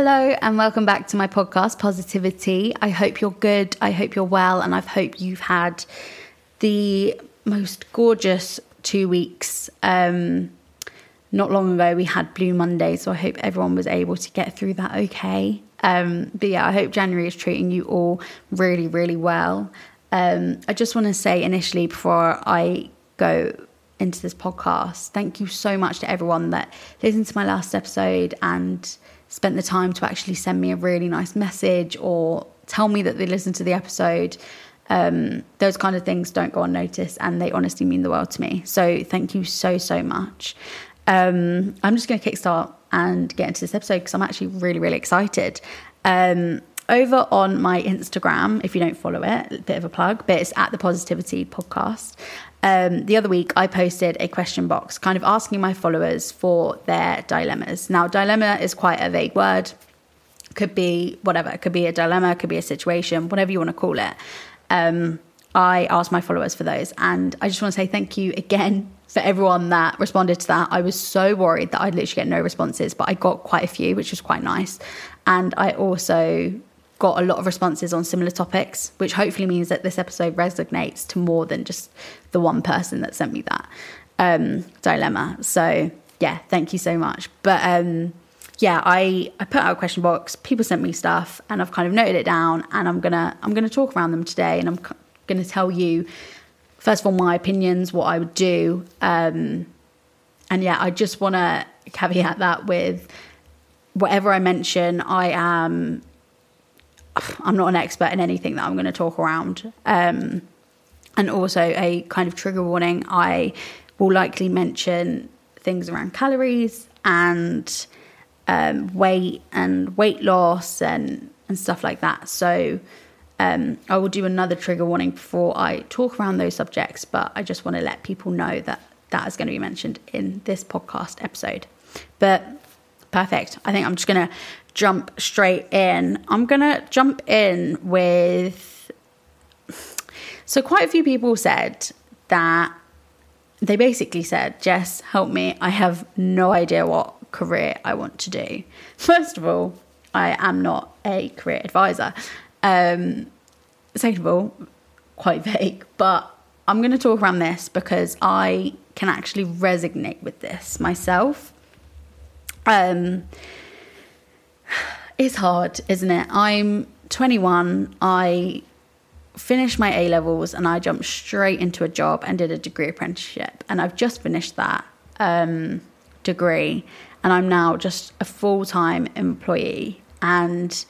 Hello, 0.00 0.36
and 0.42 0.56
welcome 0.56 0.86
back 0.86 1.08
to 1.08 1.16
my 1.16 1.26
podcast, 1.26 1.80
Positivity. 1.80 2.72
I 2.80 2.88
hope 2.88 3.20
you're 3.20 3.32
good. 3.32 3.76
I 3.80 3.90
hope 3.90 4.14
you're 4.14 4.24
well, 4.24 4.60
and 4.60 4.72
I 4.72 4.80
hope 4.80 5.20
you've 5.20 5.40
had 5.40 5.84
the 6.60 7.20
most 7.44 7.92
gorgeous 7.92 8.60
two 8.84 9.08
weeks. 9.08 9.68
Um, 9.82 10.50
not 11.32 11.50
long 11.50 11.74
ago, 11.74 11.96
we 11.96 12.04
had 12.04 12.32
Blue 12.32 12.54
Monday, 12.54 12.94
so 12.94 13.10
I 13.10 13.16
hope 13.16 13.38
everyone 13.38 13.74
was 13.74 13.88
able 13.88 14.14
to 14.14 14.30
get 14.30 14.56
through 14.56 14.74
that 14.74 14.94
okay. 14.94 15.60
Um, 15.82 16.30
but 16.32 16.48
yeah, 16.48 16.64
I 16.64 16.70
hope 16.70 16.92
January 16.92 17.26
is 17.26 17.34
treating 17.34 17.72
you 17.72 17.82
all 17.86 18.22
really, 18.52 18.86
really 18.86 19.16
well. 19.16 19.68
Um, 20.12 20.60
I 20.68 20.74
just 20.74 20.94
want 20.94 21.08
to 21.08 21.14
say 21.14 21.42
initially 21.42 21.88
before 21.88 22.40
I 22.46 22.88
go 23.16 23.52
into 23.98 24.22
this 24.22 24.32
podcast, 24.32 25.08
thank 25.08 25.40
you 25.40 25.48
so 25.48 25.76
much 25.76 25.98
to 25.98 26.08
everyone 26.08 26.50
that 26.50 26.72
listened 27.02 27.26
to 27.26 27.36
my 27.36 27.44
last 27.44 27.74
episode 27.74 28.36
and 28.42 28.96
spent 29.28 29.56
the 29.56 29.62
time 29.62 29.92
to 29.94 30.04
actually 30.04 30.34
send 30.34 30.60
me 30.60 30.70
a 30.70 30.76
really 30.76 31.08
nice 31.08 31.36
message 31.36 31.96
or 32.00 32.46
tell 32.66 32.88
me 32.88 33.02
that 33.02 33.18
they 33.18 33.26
listened 33.26 33.54
to 33.56 33.64
the 33.64 33.72
episode. 33.72 34.36
Um, 34.90 35.44
those 35.58 35.76
kind 35.76 35.94
of 35.96 36.04
things 36.04 36.30
don't 36.30 36.52
go 36.52 36.62
unnoticed 36.62 37.18
and 37.20 37.40
they 37.40 37.52
honestly 37.52 37.84
mean 37.84 38.02
the 38.02 38.10
world 38.10 38.30
to 38.32 38.40
me. 38.40 38.62
So 38.64 39.04
thank 39.04 39.34
you 39.34 39.44
so, 39.44 39.76
so 39.78 40.02
much. 40.02 40.56
Um, 41.06 41.74
I'm 41.82 41.96
just 41.96 42.08
going 42.08 42.20
to 42.20 42.30
kickstart 42.30 42.72
and 42.92 43.34
get 43.36 43.48
into 43.48 43.60
this 43.60 43.74
episode 43.74 43.98
because 43.98 44.14
I'm 44.14 44.22
actually 44.22 44.48
really, 44.48 44.78
really 44.78 44.96
excited. 44.96 45.60
Um, 46.04 46.62
over 46.88 47.26
on 47.30 47.60
my 47.60 47.82
Instagram, 47.82 48.64
if 48.64 48.74
you 48.74 48.80
don't 48.80 48.96
follow 48.96 49.22
it, 49.22 49.52
a 49.52 49.62
bit 49.62 49.76
of 49.76 49.84
a 49.84 49.88
plug, 49.88 50.24
but 50.26 50.40
it's 50.40 50.52
at 50.56 50.70
the 50.70 50.78
Positivity 50.78 51.44
Podcast. 51.44 52.14
Um, 52.62 53.06
the 53.06 53.16
other 53.16 53.28
week, 53.28 53.52
I 53.56 53.66
posted 53.66 54.16
a 54.20 54.28
question 54.28 54.68
box 54.68 54.98
kind 54.98 55.16
of 55.16 55.22
asking 55.22 55.60
my 55.60 55.74
followers 55.74 56.32
for 56.32 56.78
their 56.86 57.24
dilemmas. 57.28 57.90
Now, 57.90 58.08
dilemma 58.08 58.58
is 58.60 58.74
quite 58.74 59.00
a 59.00 59.10
vague 59.10 59.34
word, 59.34 59.72
could 60.54 60.74
be 60.74 61.18
whatever, 61.22 61.50
it 61.50 61.60
could 61.62 61.72
be 61.72 61.86
a 61.86 61.92
dilemma, 61.92 62.34
could 62.34 62.50
be 62.50 62.56
a 62.56 62.62
situation, 62.62 63.28
whatever 63.28 63.52
you 63.52 63.58
want 63.58 63.68
to 63.68 63.74
call 63.74 63.98
it. 63.98 64.14
Um, 64.70 65.20
I 65.54 65.86
asked 65.86 66.10
my 66.10 66.20
followers 66.20 66.54
for 66.54 66.64
those, 66.64 66.92
and 66.98 67.36
I 67.40 67.48
just 67.48 67.60
want 67.60 67.74
to 67.74 67.80
say 67.80 67.86
thank 67.86 68.16
you 68.16 68.32
again 68.36 68.90
for 69.08 69.20
everyone 69.20 69.70
that 69.70 69.98
responded 69.98 70.40
to 70.40 70.46
that. 70.48 70.68
I 70.70 70.80
was 70.80 70.98
so 70.98 71.34
worried 71.34 71.70
that 71.72 71.80
I'd 71.80 71.94
literally 71.94 72.24
get 72.24 72.28
no 72.28 72.40
responses, 72.40 72.92
but 72.92 73.08
I 73.08 73.14
got 73.14 73.42
quite 73.42 73.64
a 73.64 73.68
few, 73.68 73.96
which 73.96 74.10
was 74.10 74.20
quite 74.20 74.42
nice. 74.42 74.78
And 75.26 75.54
I 75.56 75.72
also 75.72 76.60
got 76.98 77.22
a 77.22 77.24
lot 77.24 77.38
of 77.38 77.46
responses 77.46 77.92
on 77.92 78.04
similar 78.04 78.30
topics, 78.30 78.92
which 78.98 79.12
hopefully 79.12 79.46
means 79.46 79.68
that 79.68 79.82
this 79.82 79.98
episode 79.98 80.34
resonates 80.36 81.06
to 81.08 81.18
more 81.18 81.46
than 81.46 81.64
just 81.64 81.90
the 82.32 82.40
one 82.40 82.60
person 82.62 83.00
that 83.02 83.14
sent 83.14 83.32
me 83.32 83.42
that 83.42 83.68
um, 84.18 84.64
dilemma. 84.82 85.38
So 85.40 85.90
yeah, 86.20 86.38
thank 86.48 86.72
you 86.72 86.78
so 86.78 86.98
much. 86.98 87.28
But 87.42 87.60
um, 87.62 88.12
yeah, 88.58 88.82
I, 88.84 89.32
I 89.38 89.44
put 89.44 89.60
out 89.60 89.72
a 89.72 89.76
question 89.76 90.02
box. 90.02 90.34
People 90.34 90.64
sent 90.64 90.82
me 90.82 90.92
stuff, 90.92 91.40
and 91.48 91.62
I've 91.62 91.70
kind 91.70 91.86
of 91.86 91.94
noted 91.94 92.16
it 92.16 92.24
down, 92.24 92.66
and 92.72 92.88
I'm 92.88 93.00
gonna 93.00 93.36
I'm 93.42 93.54
gonna 93.54 93.68
talk 93.68 93.96
around 93.96 94.10
them 94.10 94.24
today, 94.24 94.58
and 94.58 94.68
I'm 94.68 94.78
gonna 95.26 95.44
tell 95.44 95.70
you 95.70 96.06
first 96.78 97.02
of 97.02 97.06
all 97.06 97.12
my 97.12 97.34
opinions, 97.34 97.92
what 97.92 98.04
I 98.04 98.18
would 98.18 98.34
do, 98.34 98.84
um, 99.02 99.66
and 100.50 100.62
yeah, 100.62 100.76
I 100.80 100.90
just 100.90 101.20
want 101.20 101.34
to 101.34 101.66
caveat 101.92 102.38
that 102.38 102.66
with 102.66 103.08
whatever 103.94 104.32
I 104.32 104.38
mention, 104.38 105.00
I 105.00 105.30
am 105.30 106.02
I'm 107.40 107.56
not 107.56 107.68
an 107.68 107.76
expert 107.76 108.12
in 108.12 108.20
anything 108.20 108.56
that 108.56 108.64
I'm 108.64 108.74
going 108.74 108.86
to 108.86 108.92
talk 108.92 109.18
around. 109.18 109.72
Um, 109.86 110.42
and 111.16 111.28
also 111.28 111.60
a 111.60 112.02
kind 112.08 112.28
of 112.28 112.34
trigger 112.34 112.62
warning. 112.62 113.04
I 113.08 113.52
will 113.98 114.12
likely 114.12 114.48
mention 114.48 115.28
things 115.56 115.88
around 115.88 116.14
calories 116.14 116.88
and 117.04 117.86
um, 118.46 118.94
weight 118.94 119.42
and 119.52 119.96
weight 119.96 120.22
loss 120.22 120.80
and 120.80 121.30
and 121.48 121.58
stuff 121.58 121.82
like 121.82 122.00
that. 122.00 122.28
So 122.28 122.78
um, 123.38 123.78
I 123.88 123.96
will 123.96 124.08
do 124.08 124.24
another 124.24 124.54
trigger 124.54 124.84
warning 124.84 125.10
before 125.12 125.56
I 125.56 125.80
talk 125.88 126.20
around 126.20 126.38
those 126.38 126.54
subjects. 126.54 127.04
But 127.04 127.32
I 127.34 127.42
just 127.42 127.64
want 127.64 127.76
to 127.76 127.82
let 127.82 128.02
people 128.02 128.30
know 128.32 128.60
that 128.60 128.80
that 129.10 129.26
is 129.26 129.36
going 129.36 129.46
to 129.46 129.52
be 129.52 129.58
mentioned 129.58 129.98
in 130.12 130.42
this 130.44 130.62
podcast 130.62 131.22
episode. 131.22 131.66
But 132.18 132.44
perfect. 133.10 133.58
I 133.64 133.72
think 133.72 133.86
I'm 133.86 133.96
just 133.96 134.06
going 134.06 134.28
to 134.28 134.34
jump 134.78 135.10
straight 135.20 135.66
in. 135.74 136.24
I'm 136.28 136.46
going 136.46 136.60
to 136.60 136.84
jump 136.88 137.28
in 137.28 137.76
with. 137.82 138.92
So, 140.46 140.62
quite 140.62 140.84
a 140.84 140.88
few 140.88 141.02
people 141.02 141.34
said 141.34 141.90
that 142.28 142.72
they 143.60 143.74
basically 143.74 144.22
said, 144.22 144.62
Jess, 144.62 145.00
help 145.00 145.30
me. 145.30 145.58
I 145.60 145.70
have 145.70 146.06
no 146.16 146.52
idea 146.52 146.86
what 146.86 147.12
career 147.32 147.76
I 147.84 147.94
want 147.94 148.18
to 148.20 148.30
do. 148.30 148.62
First 148.96 149.36
of 149.36 149.44
all, 149.44 149.74
I 150.14 150.36
am 150.38 150.62
not 150.62 150.96
a 151.04 151.30
career 151.30 151.60
advisor. 151.64 152.14
Um, 152.62 153.32
second 153.96 154.20
of 154.20 154.26
all, 154.28 154.54
quite 155.16 155.42
vague, 155.58 155.86
but 155.96 156.32
I'm 156.68 156.80
going 156.80 156.92
to 156.92 156.98
talk 156.98 157.20
around 157.20 157.40
this 157.40 157.68
because 157.68 158.16
I 158.22 158.74
can 158.94 159.08
actually 159.08 159.44
resonate 159.44 160.22
with 160.22 160.38
this 160.38 160.78
myself. 160.78 161.52
Um, 162.64 163.24
it's 165.18 165.34
hard, 165.34 165.80
isn't 165.88 166.10
it? 166.10 166.26
I'm 166.30 166.86
21. 167.10 167.96
I 168.00 168.62
finished 169.36 169.78
my 169.78 169.96
A 169.96 170.08
levels 170.08 170.54
and 170.54 170.66
I 170.66 170.78
jumped 170.78 171.04
straight 171.04 171.60
into 171.60 171.84
a 171.84 171.88
job 171.88 172.24
and 172.26 172.38
did 172.38 172.50
a 172.50 172.58
degree 172.58 172.88
apprenticeship. 172.88 173.64
And 173.68 173.80
I've 173.80 173.96
just 173.96 174.22
finished 174.22 174.56
that 174.56 174.84
um, 175.18 175.80
degree, 176.22 176.84
and 177.24 177.32
I'm 177.32 177.48
now 177.48 177.76
just 177.76 178.12
a 178.20 178.24
full 178.24 178.64
time 178.64 179.08
employee. 179.16 180.00
And 180.22 180.84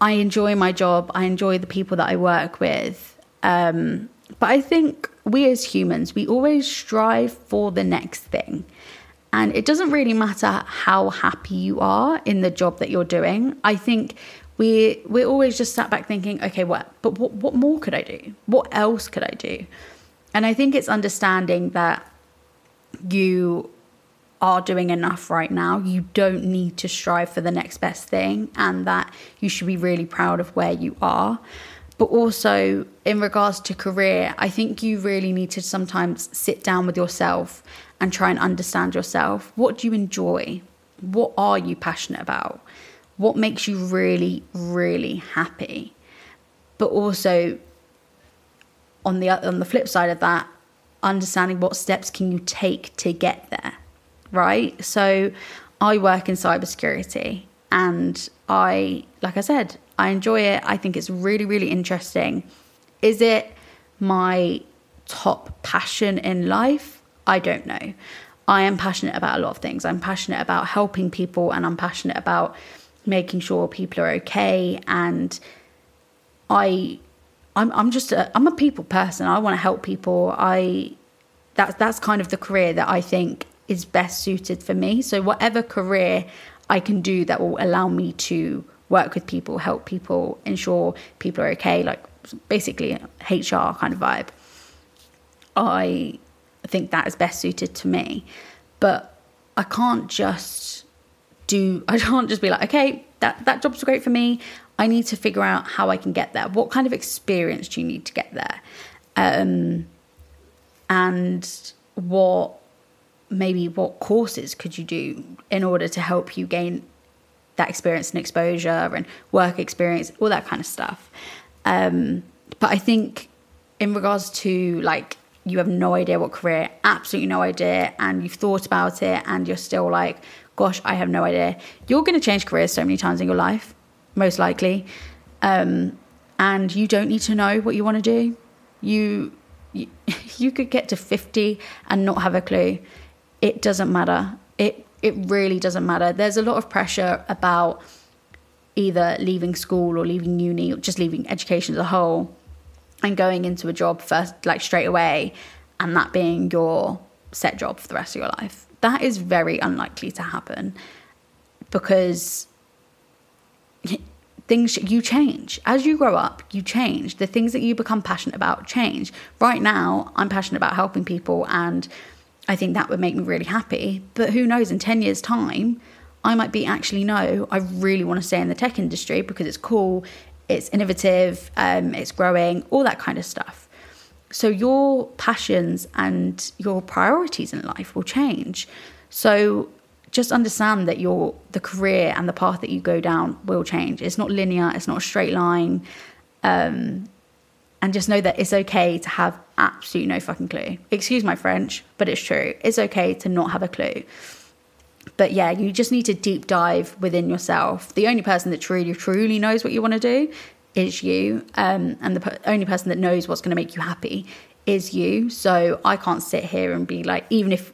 I 0.00 0.12
enjoy 0.12 0.54
my 0.54 0.72
job. 0.72 1.10
I 1.14 1.24
enjoy 1.24 1.58
the 1.58 1.66
people 1.66 1.96
that 1.98 2.08
I 2.08 2.16
work 2.16 2.60
with. 2.60 3.18
Um, 3.42 4.08
but 4.38 4.50
I 4.50 4.60
think 4.60 5.10
we 5.24 5.50
as 5.50 5.64
humans, 5.64 6.14
we 6.14 6.26
always 6.26 6.66
strive 6.66 7.32
for 7.32 7.70
the 7.70 7.84
next 7.84 8.20
thing. 8.20 8.64
And 9.32 9.54
it 9.56 9.64
doesn't 9.64 9.90
really 9.90 10.12
matter 10.12 10.62
how 10.66 11.10
happy 11.10 11.54
you 11.54 11.80
are 11.80 12.20
in 12.24 12.42
the 12.42 12.50
job 12.50 12.78
that 12.78 12.90
you're 12.90 13.04
doing. 13.04 13.56
I 13.64 13.76
think 13.76 14.16
we 14.58 15.00
we're 15.06 15.26
always 15.26 15.56
just 15.56 15.74
sat 15.74 15.90
back 15.90 16.06
thinking, 16.06 16.42
okay, 16.42 16.64
what 16.64 16.92
but 17.02 17.18
what, 17.18 17.32
what 17.32 17.54
more 17.54 17.78
could 17.78 17.94
I 17.94 18.02
do? 18.02 18.34
What 18.46 18.68
else 18.72 19.08
could 19.08 19.22
I 19.22 19.34
do? 19.38 19.66
And 20.34 20.44
I 20.44 20.54
think 20.54 20.74
it's 20.74 20.88
understanding 20.88 21.70
that 21.70 22.06
you 23.08 23.70
are 24.40 24.60
doing 24.60 24.90
enough 24.90 25.30
right 25.30 25.50
now. 25.50 25.78
You 25.78 26.02
don't 26.14 26.44
need 26.44 26.76
to 26.78 26.88
strive 26.88 27.30
for 27.30 27.40
the 27.40 27.50
next 27.50 27.78
best 27.78 28.08
thing, 28.08 28.50
and 28.56 28.86
that 28.86 29.12
you 29.40 29.48
should 29.48 29.66
be 29.66 29.76
really 29.76 30.04
proud 30.04 30.40
of 30.40 30.54
where 30.54 30.72
you 30.72 30.96
are. 31.00 31.38
But 32.02 32.10
also, 32.10 32.84
in 33.04 33.20
regards 33.20 33.60
to 33.60 33.76
career, 33.76 34.34
I 34.36 34.48
think 34.48 34.82
you 34.82 34.98
really 34.98 35.32
need 35.32 35.52
to 35.52 35.62
sometimes 35.62 36.36
sit 36.36 36.64
down 36.64 36.84
with 36.84 36.96
yourself 36.96 37.62
and 38.00 38.12
try 38.12 38.28
and 38.28 38.40
understand 38.40 38.96
yourself. 38.96 39.52
What 39.54 39.78
do 39.78 39.86
you 39.86 39.92
enjoy? 39.92 40.62
What 41.00 41.30
are 41.38 41.56
you 41.56 41.76
passionate 41.76 42.20
about? 42.20 42.60
What 43.18 43.36
makes 43.36 43.68
you 43.68 43.76
really, 43.78 44.42
really 44.52 45.22
happy? 45.34 45.94
But 46.76 46.86
also, 46.86 47.60
on 49.06 49.20
the 49.20 49.30
on 49.30 49.60
the 49.60 49.64
flip 49.64 49.86
side 49.86 50.10
of 50.10 50.18
that, 50.18 50.48
understanding 51.04 51.60
what 51.60 51.76
steps 51.76 52.10
can 52.10 52.32
you 52.32 52.40
take 52.40 52.96
to 52.96 53.12
get 53.12 53.48
there, 53.50 53.74
right? 54.32 54.84
So, 54.84 55.30
I 55.80 55.98
work 55.98 56.28
in 56.28 56.34
cybersecurity, 56.34 57.44
and 57.70 58.28
I, 58.48 59.04
like 59.20 59.36
I 59.36 59.40
said, 59.40 59.76
I 59.98 60.08
enjoy 60.08 60.40
it. 60.40 60.62
I 60.64 60.76
think 60.76 60.96
it's 60.96 61.10
really, 61.10 61.44
really 61.44 61.70
interesting. 61.70 62.42
Is 63.02 63.20
it 63.20 63.52
my 64.00 64.62
top 65.06 65.62
passion 65.62 66.18
in 66.18 66.48
life? 66.48 67.02
I 67.26 67.38
don't 67.38 67.66
know. 67.66 67.94
I 68.48 68.62
am 68.62 68.76
passionate 68.76 69.14
about 69.14 69.38
a 69.38 69.42
lot 69.42 69.50
of 69.50 69.58
things. 69.58 69.84
I'm 69.84 70.00
passionate 70.00 70.40
about 70.40 70.66
helping 70.66 71.10
people 71.10 71.52
and 71.52 71.64
I'm 71.64 71.76
passionate 71.76 72.16
about 72.16 72.56
making 73.06 73.40
sure 73.40 73.68
people 73.68 74.02
are 74.04 74.10
okay 74.10 74.80
and 74.86 75.38
I 76.50 76.98
I'm 77.54 77.70
I'm 77.72 77.90
just 77.90 78.12
a 78.12 78.30
I'm 78.36 78.46
a 78.46 78.54
people 78.54 78.84
person. 78.84 79.26
I 79.26 79.38
want 79.38 79.54
to 79.54 79.60
help 79.60 79.82
people. 79.82 80.34
I 80.36 80.92
that's 81.54 81.74
that's 81.76 81.98
kind 81.98 82.20
of 82.20 82.28
the 82.28 82.36
career 82.36 82.72
that 82.72 82.88
I 82.88 83.00
think 83.00 83.46
is 83.68 83.84
best 83.84 84.22
suited 84.22 84.62
for 84.62 84.74
me. 84.74 85.02
So 85.02 85.22
whatever 85.22 85.62
career 85.62 86.26
I 86.68 86.80
can 86.80 87.00
do 87.00 87.24
that 87.26 87.40
will 87.40 87.56
allow 87.60 87.88
me 87.88 88.12
to 88.12 88.64
work 88.92 89.14
with 89.14 89.26
people, 89.26 89.58
help 89.58 89.86
people, 89.86 90.38
ensure 90.44 90.94
people 91.18 91.42
are 91.42 91.48
okay, 91.48 91.82
like 91.82 92.00
basically 92.48 92.92
HR 93.28 93.72
kind 93.80 93.92
of 93.92 93.98
vibe. 93.98 94.28
I 95.56 96.18
think 96.66 96.90
that 96.92 97.06
is 97.08 97.16
best 97.16 97.40
suited 97.40 97.74
to 97.76 97.88
me. 97.88 98.24
But 98.78 99.18
I 99.56 99.64
can't 99.64 100.08
just 100.08 100.84
do, 101.46 101.82
I 101.88 101.98
can't 101.98 102.28
just 102.28 102.42
be 102.42 102.50
like, 102.50 102.62
okay, 102.64 103.04
that, 103.20 103.44
that 103.46 103.62
job's 103.62 103.82
great 103.82 104.04
for 104.04 104.10
me. 104.10 104.40
I 104.78 104.86
need 104.86 105.06
to 105.06 105.16
figure 105.16 105.42
out 105.42 105.66
how 105.66 105.90
I 105.90 105.96
can 105.96 106.12
get 106.12 106.34
there. 106.34 106.48
What 106.48 106.70
kind 106.70 106.86
of 106.86 106.92
experience 106.92 107.68
do 107.68 107.80
you 107.80 107.86
need 107.86 108.04
to 108.04 108.12
get 108.12 108.32
there? 108.34 108.60
Um, 109.16 109.86
and 110.90 111.72
what 111.94 112.58
maybe 113.30 113.66
what 113.68 113.98
courses 114.00 114.54
could 114.54 114.76
you 114.76 114.84
do 114.84 115.24
in 115.50 115.64
order 115.64 115.88
to 115.88 116.00
help 116.00 116.36
you 116.36 116.46
gain 116.46 116.82
that 117.56 117.68
experience 117.68 118.10
and 118.10 118.20
exposure 118.20 118.68
and 118.94 119.06
work 119.30 119.58
experience, 119.58 120.12
all 120.20 120.28
that 120.28 120.46
kind 120.46 120.60
of 120.60 120.66
stuff. 120.66 121.10
Um, 121.64 122.22
but 122.60 122.70
I 122.70 122.78
think 122.78 123.28
in 123.80 123.94
regards 123.94 124.30
to 124.30 124.80
like 124.82 125.16
you 125.44 125.58
have 125.58 125.68
no 125.68 125.94
idea 125.94 126.18
what 126.18 126.32
career, 126.32 126.70
absolutely 126.84 127.26
no 127.26 127.42
idea, 127.42 127.92
and 127.98 128.22
you've 128.22 128.34
thought 128.34 128.64
about 128.66 129.02
it 129.02 129.22
and 129.26 129.48
you're 129.48 129.56
still 129.56 129.90
like, 129.90 130.18
gosh, 130.56 130.80
I 130.84 130.94
have 130.94 131.08
no 131.08 131.24
idea. 131.24 131.58
You're 131.88 132.02
going 132.02 132.18
to 132.18 132.24
change 132.24 132.46
careers 132.46 132.72
so 132.72 132.82
many 132.82 132.96
times 132.96 133.20
in 133.20 133.26
your 133.26 133.36
life, 133.36 133.74
most 134.14 134.38
likely. 134.38 134.86
Um, 135.40 135.98
and 136.38 136.74
you 136.74 136.86
don't 136.86 137.08
need 137.08 137.22
to 137.22 137.34
know 137.34 137.60
what 137.60 137.74
you 137.74 137.84
want 137.84 137.96
to 137.96 138.02
do. 138.02 138.36
You, 138.80 139.32
you, 139.72 139.88
you 140.38 140.52
could 140.52 140.70
get 140.70 140.88
to 140.90 140.96
50 140.96 141.58
and 141.88 142.04
not 142.04 142.22
have 142.22 142.34
a 142.34 142.40
clue. 142.40 142.78
It 143.40 143.62
doesn't 143.62 143.90
matter. 143.90 144.38
It, 144.58 144.86
it 145.02 145.14
really 145.28 145.58
doesn't 145.58 145.84
matter. 145.84 146.12
There's 146.12 146.36
a 146.36 146.42
lot 146.42 146.56
of 146.56 146.70
pressure 146.70 147.24
about 147.28 147.82
either 148.76 149.16
leaving 149.18 149.54
school 149.54 149.98
or 149.98 150.06
leaving 150.06 150.40
uni 150.40 150.72
or 150.72 150.76
just 150.76 150.98
leaving 150.98 151.28
education 151.28 151.74
as 151.74 151.80
a 151.80 151.84
whole 151.84 152.34
and 153.02 153.16
going 153.16 153.44
into 153.44 153.68
a 153.68 153.72
job 153.72 154.00
first, 154.00 154.46
like 154.46 154.60
straight 154.60 154.86
away, 154.86 155.34
and 155.80 155.96
that 155.96 156.12
being 156.12 156.50
your 156.50 157.00
set 157.32 157.56
job 157.56 157.80
for 157.80 157.88
the 157.88 157.94
rest 157.94 158.14
of 158.14 158.20
your 158.20 158.30
life. 158.38 158.66
That 158.80 159.02
is 159.02 159.18
very 159.18 159.58
unlikely 159.58 160.12
to 160.12 160.22
happen 160.22 160.74
because 161.70 162.46
things 164.46 164.76
you 164.76 165.00
change 165.00 165.60
as 165.64 165.86
you 165.86 165.96
grow 165.96 166.16
up 166.16 166.42
you 166.50 166.60
change 166.60 167.16
the 167.16 167.26
things 167.26 167.52
that 167.52 167.60
you 167.60 167.74
become 167.76 168.02
passionate 168.02 168.34
about 168.34 168.66
change 168.66 169.12
right 169.40 169.62
now 169.62 170.12
i'm 170.16 170.28
passionate 170.28 170.56
about 170.56 170.74
helping 170.74 171.04
people 171.04 171.46
and 171.48 171.86
i 172.48 172.56
think 172.56 172.74
that 172.74 172.88
would 172.88 173.00
make 173.00 173.14
me 173.14 173.22
really 173.22 173.44
happy 173.44 174.02
but 174.14 174.30
who 174.30 174.46
knows 174.46 174.70
in 174.70 174.78
10 174.78 175.02
years 175.02 175.20
time 175.20 175.80
i 176.24 176.34
might 176.34 176.52
be 176.52 176.66
actually 176.66 177.04
no 177.04 177.46
i 177.50 177.58
really 177.58 178.04
want 178.04 178.20
to 178.20 178.26
stay 178.26 178.40
in 178.40 178.48
the 178.48 178.54
tech 178.54 178.78
industry 178.78 179.22
because 179.22 179.46
it's 179.46 179.56
cool 179.56 180.04
it's 180.52 180.68
innovative, 180.70 181.50
um, 181.56 181.94
it's 181.94 182.12
growing, 182.12 182.62
all 182.70 182.84
that 182.84 182.98
kind 182.98 183.18
of 183.18 183.24
stuff. 183.24 183.68
So 184.30 184.48
your 184.48 185.08
passions 185.16 185.88
and 185.94 186.52
your 186.58 186.80
priorities 186.80 187.52
in 187.52 187.62
life 187.62 187.94
will 187.94 188.02
change. 188.02 188.68
So 189.10 189.68
just 190.10 190.32
understand 190.32 190.88
that 190.88 190.98
your 190.98 191.34
the 191.52 191.60
career 191.60 192.12
and 192.16 192.28
the 192.28 192.32
path 192.32 192.60
that 192.60 192.70
you 192.70 192.80
go 192.80 193.00
down 193.00 193.38
will 193.44 193.64
change. 193.64 194.02
It's 194.02 194.18
not 194.18 194.30
linear. 194.30 194.72
It's 194.74 194.88
not 194.88 194.98
a 194.98 195.00
straight 195.00 195.32
line. 195.32 195.82
Um, 196.42 197.08
and 197.82 197.92
just 197.92 198.08
know 198.08 198.20
that 198.20 198.38
it's 198.38 198.52
okay 198.52 198.96
to 198.98 199.08
have 199.10 199.38
absolutely 199.58 200.08
no 200.08 200.20
fucking 200.20 200.48
clue. 200.48 200.78
Excuse 200.90 201.24
my 201.24 201.34
French, 201.34 201.84
but 201.98 202.08
it's 202.08 202.22
true. 202.22 202.54
It's 202.62 202.78
okay 202.78 203.12
to 203.14 203.28
not 203.28 203.50
have 203.50 203.62
a 203.62 203.68
clue 203.68 204.04
but 205.16 205.32
yeah, 205.32 205.50
you 205.50 205.72
just 205.72 205.92
need 205.92 206.06
to 206.06 206.14
deep 206.14 206.46
dive 206.46 206.96
within 207.00 207.28
yourself. 207.28 207.94
The 207.94 208.06
only 208.06 208.22
person 208.22 208.50
that 208.50 208.60
truly, 208.60 208.92
truly 208.94 209.38
knows 209.38 209.64
what 209.64 209.72
you 209.72 209.82
want 209.82 209.94
to 209.94 210.00
do 210.00 210.32
is 210.74 211.02
you. 211.02 211.44
Um, 211.54 211.96
and 212.00 212.16
the 212.16 212.48
only 212.48 212.64
person 212.64 212.88
that 212.88 212.98
knows 212.98 213.28
what's 213.28 213.40
going 213.40 213.50
to 213.50 213.56
make 213.56 213.74
you 213.74 213.82
happy 213.82 214.26
is 214.66 214.94
you. 214.94 215.28
So 215.28 215.80
I 215.84 215.96
can't 215.96 216.22
sit 216.22 216.44
here 216.44 216.72
and 216.72 216.86
be 216.86 217.02
like, 217.02 217.26
even 217.30 217.52
if, 217.52 217.72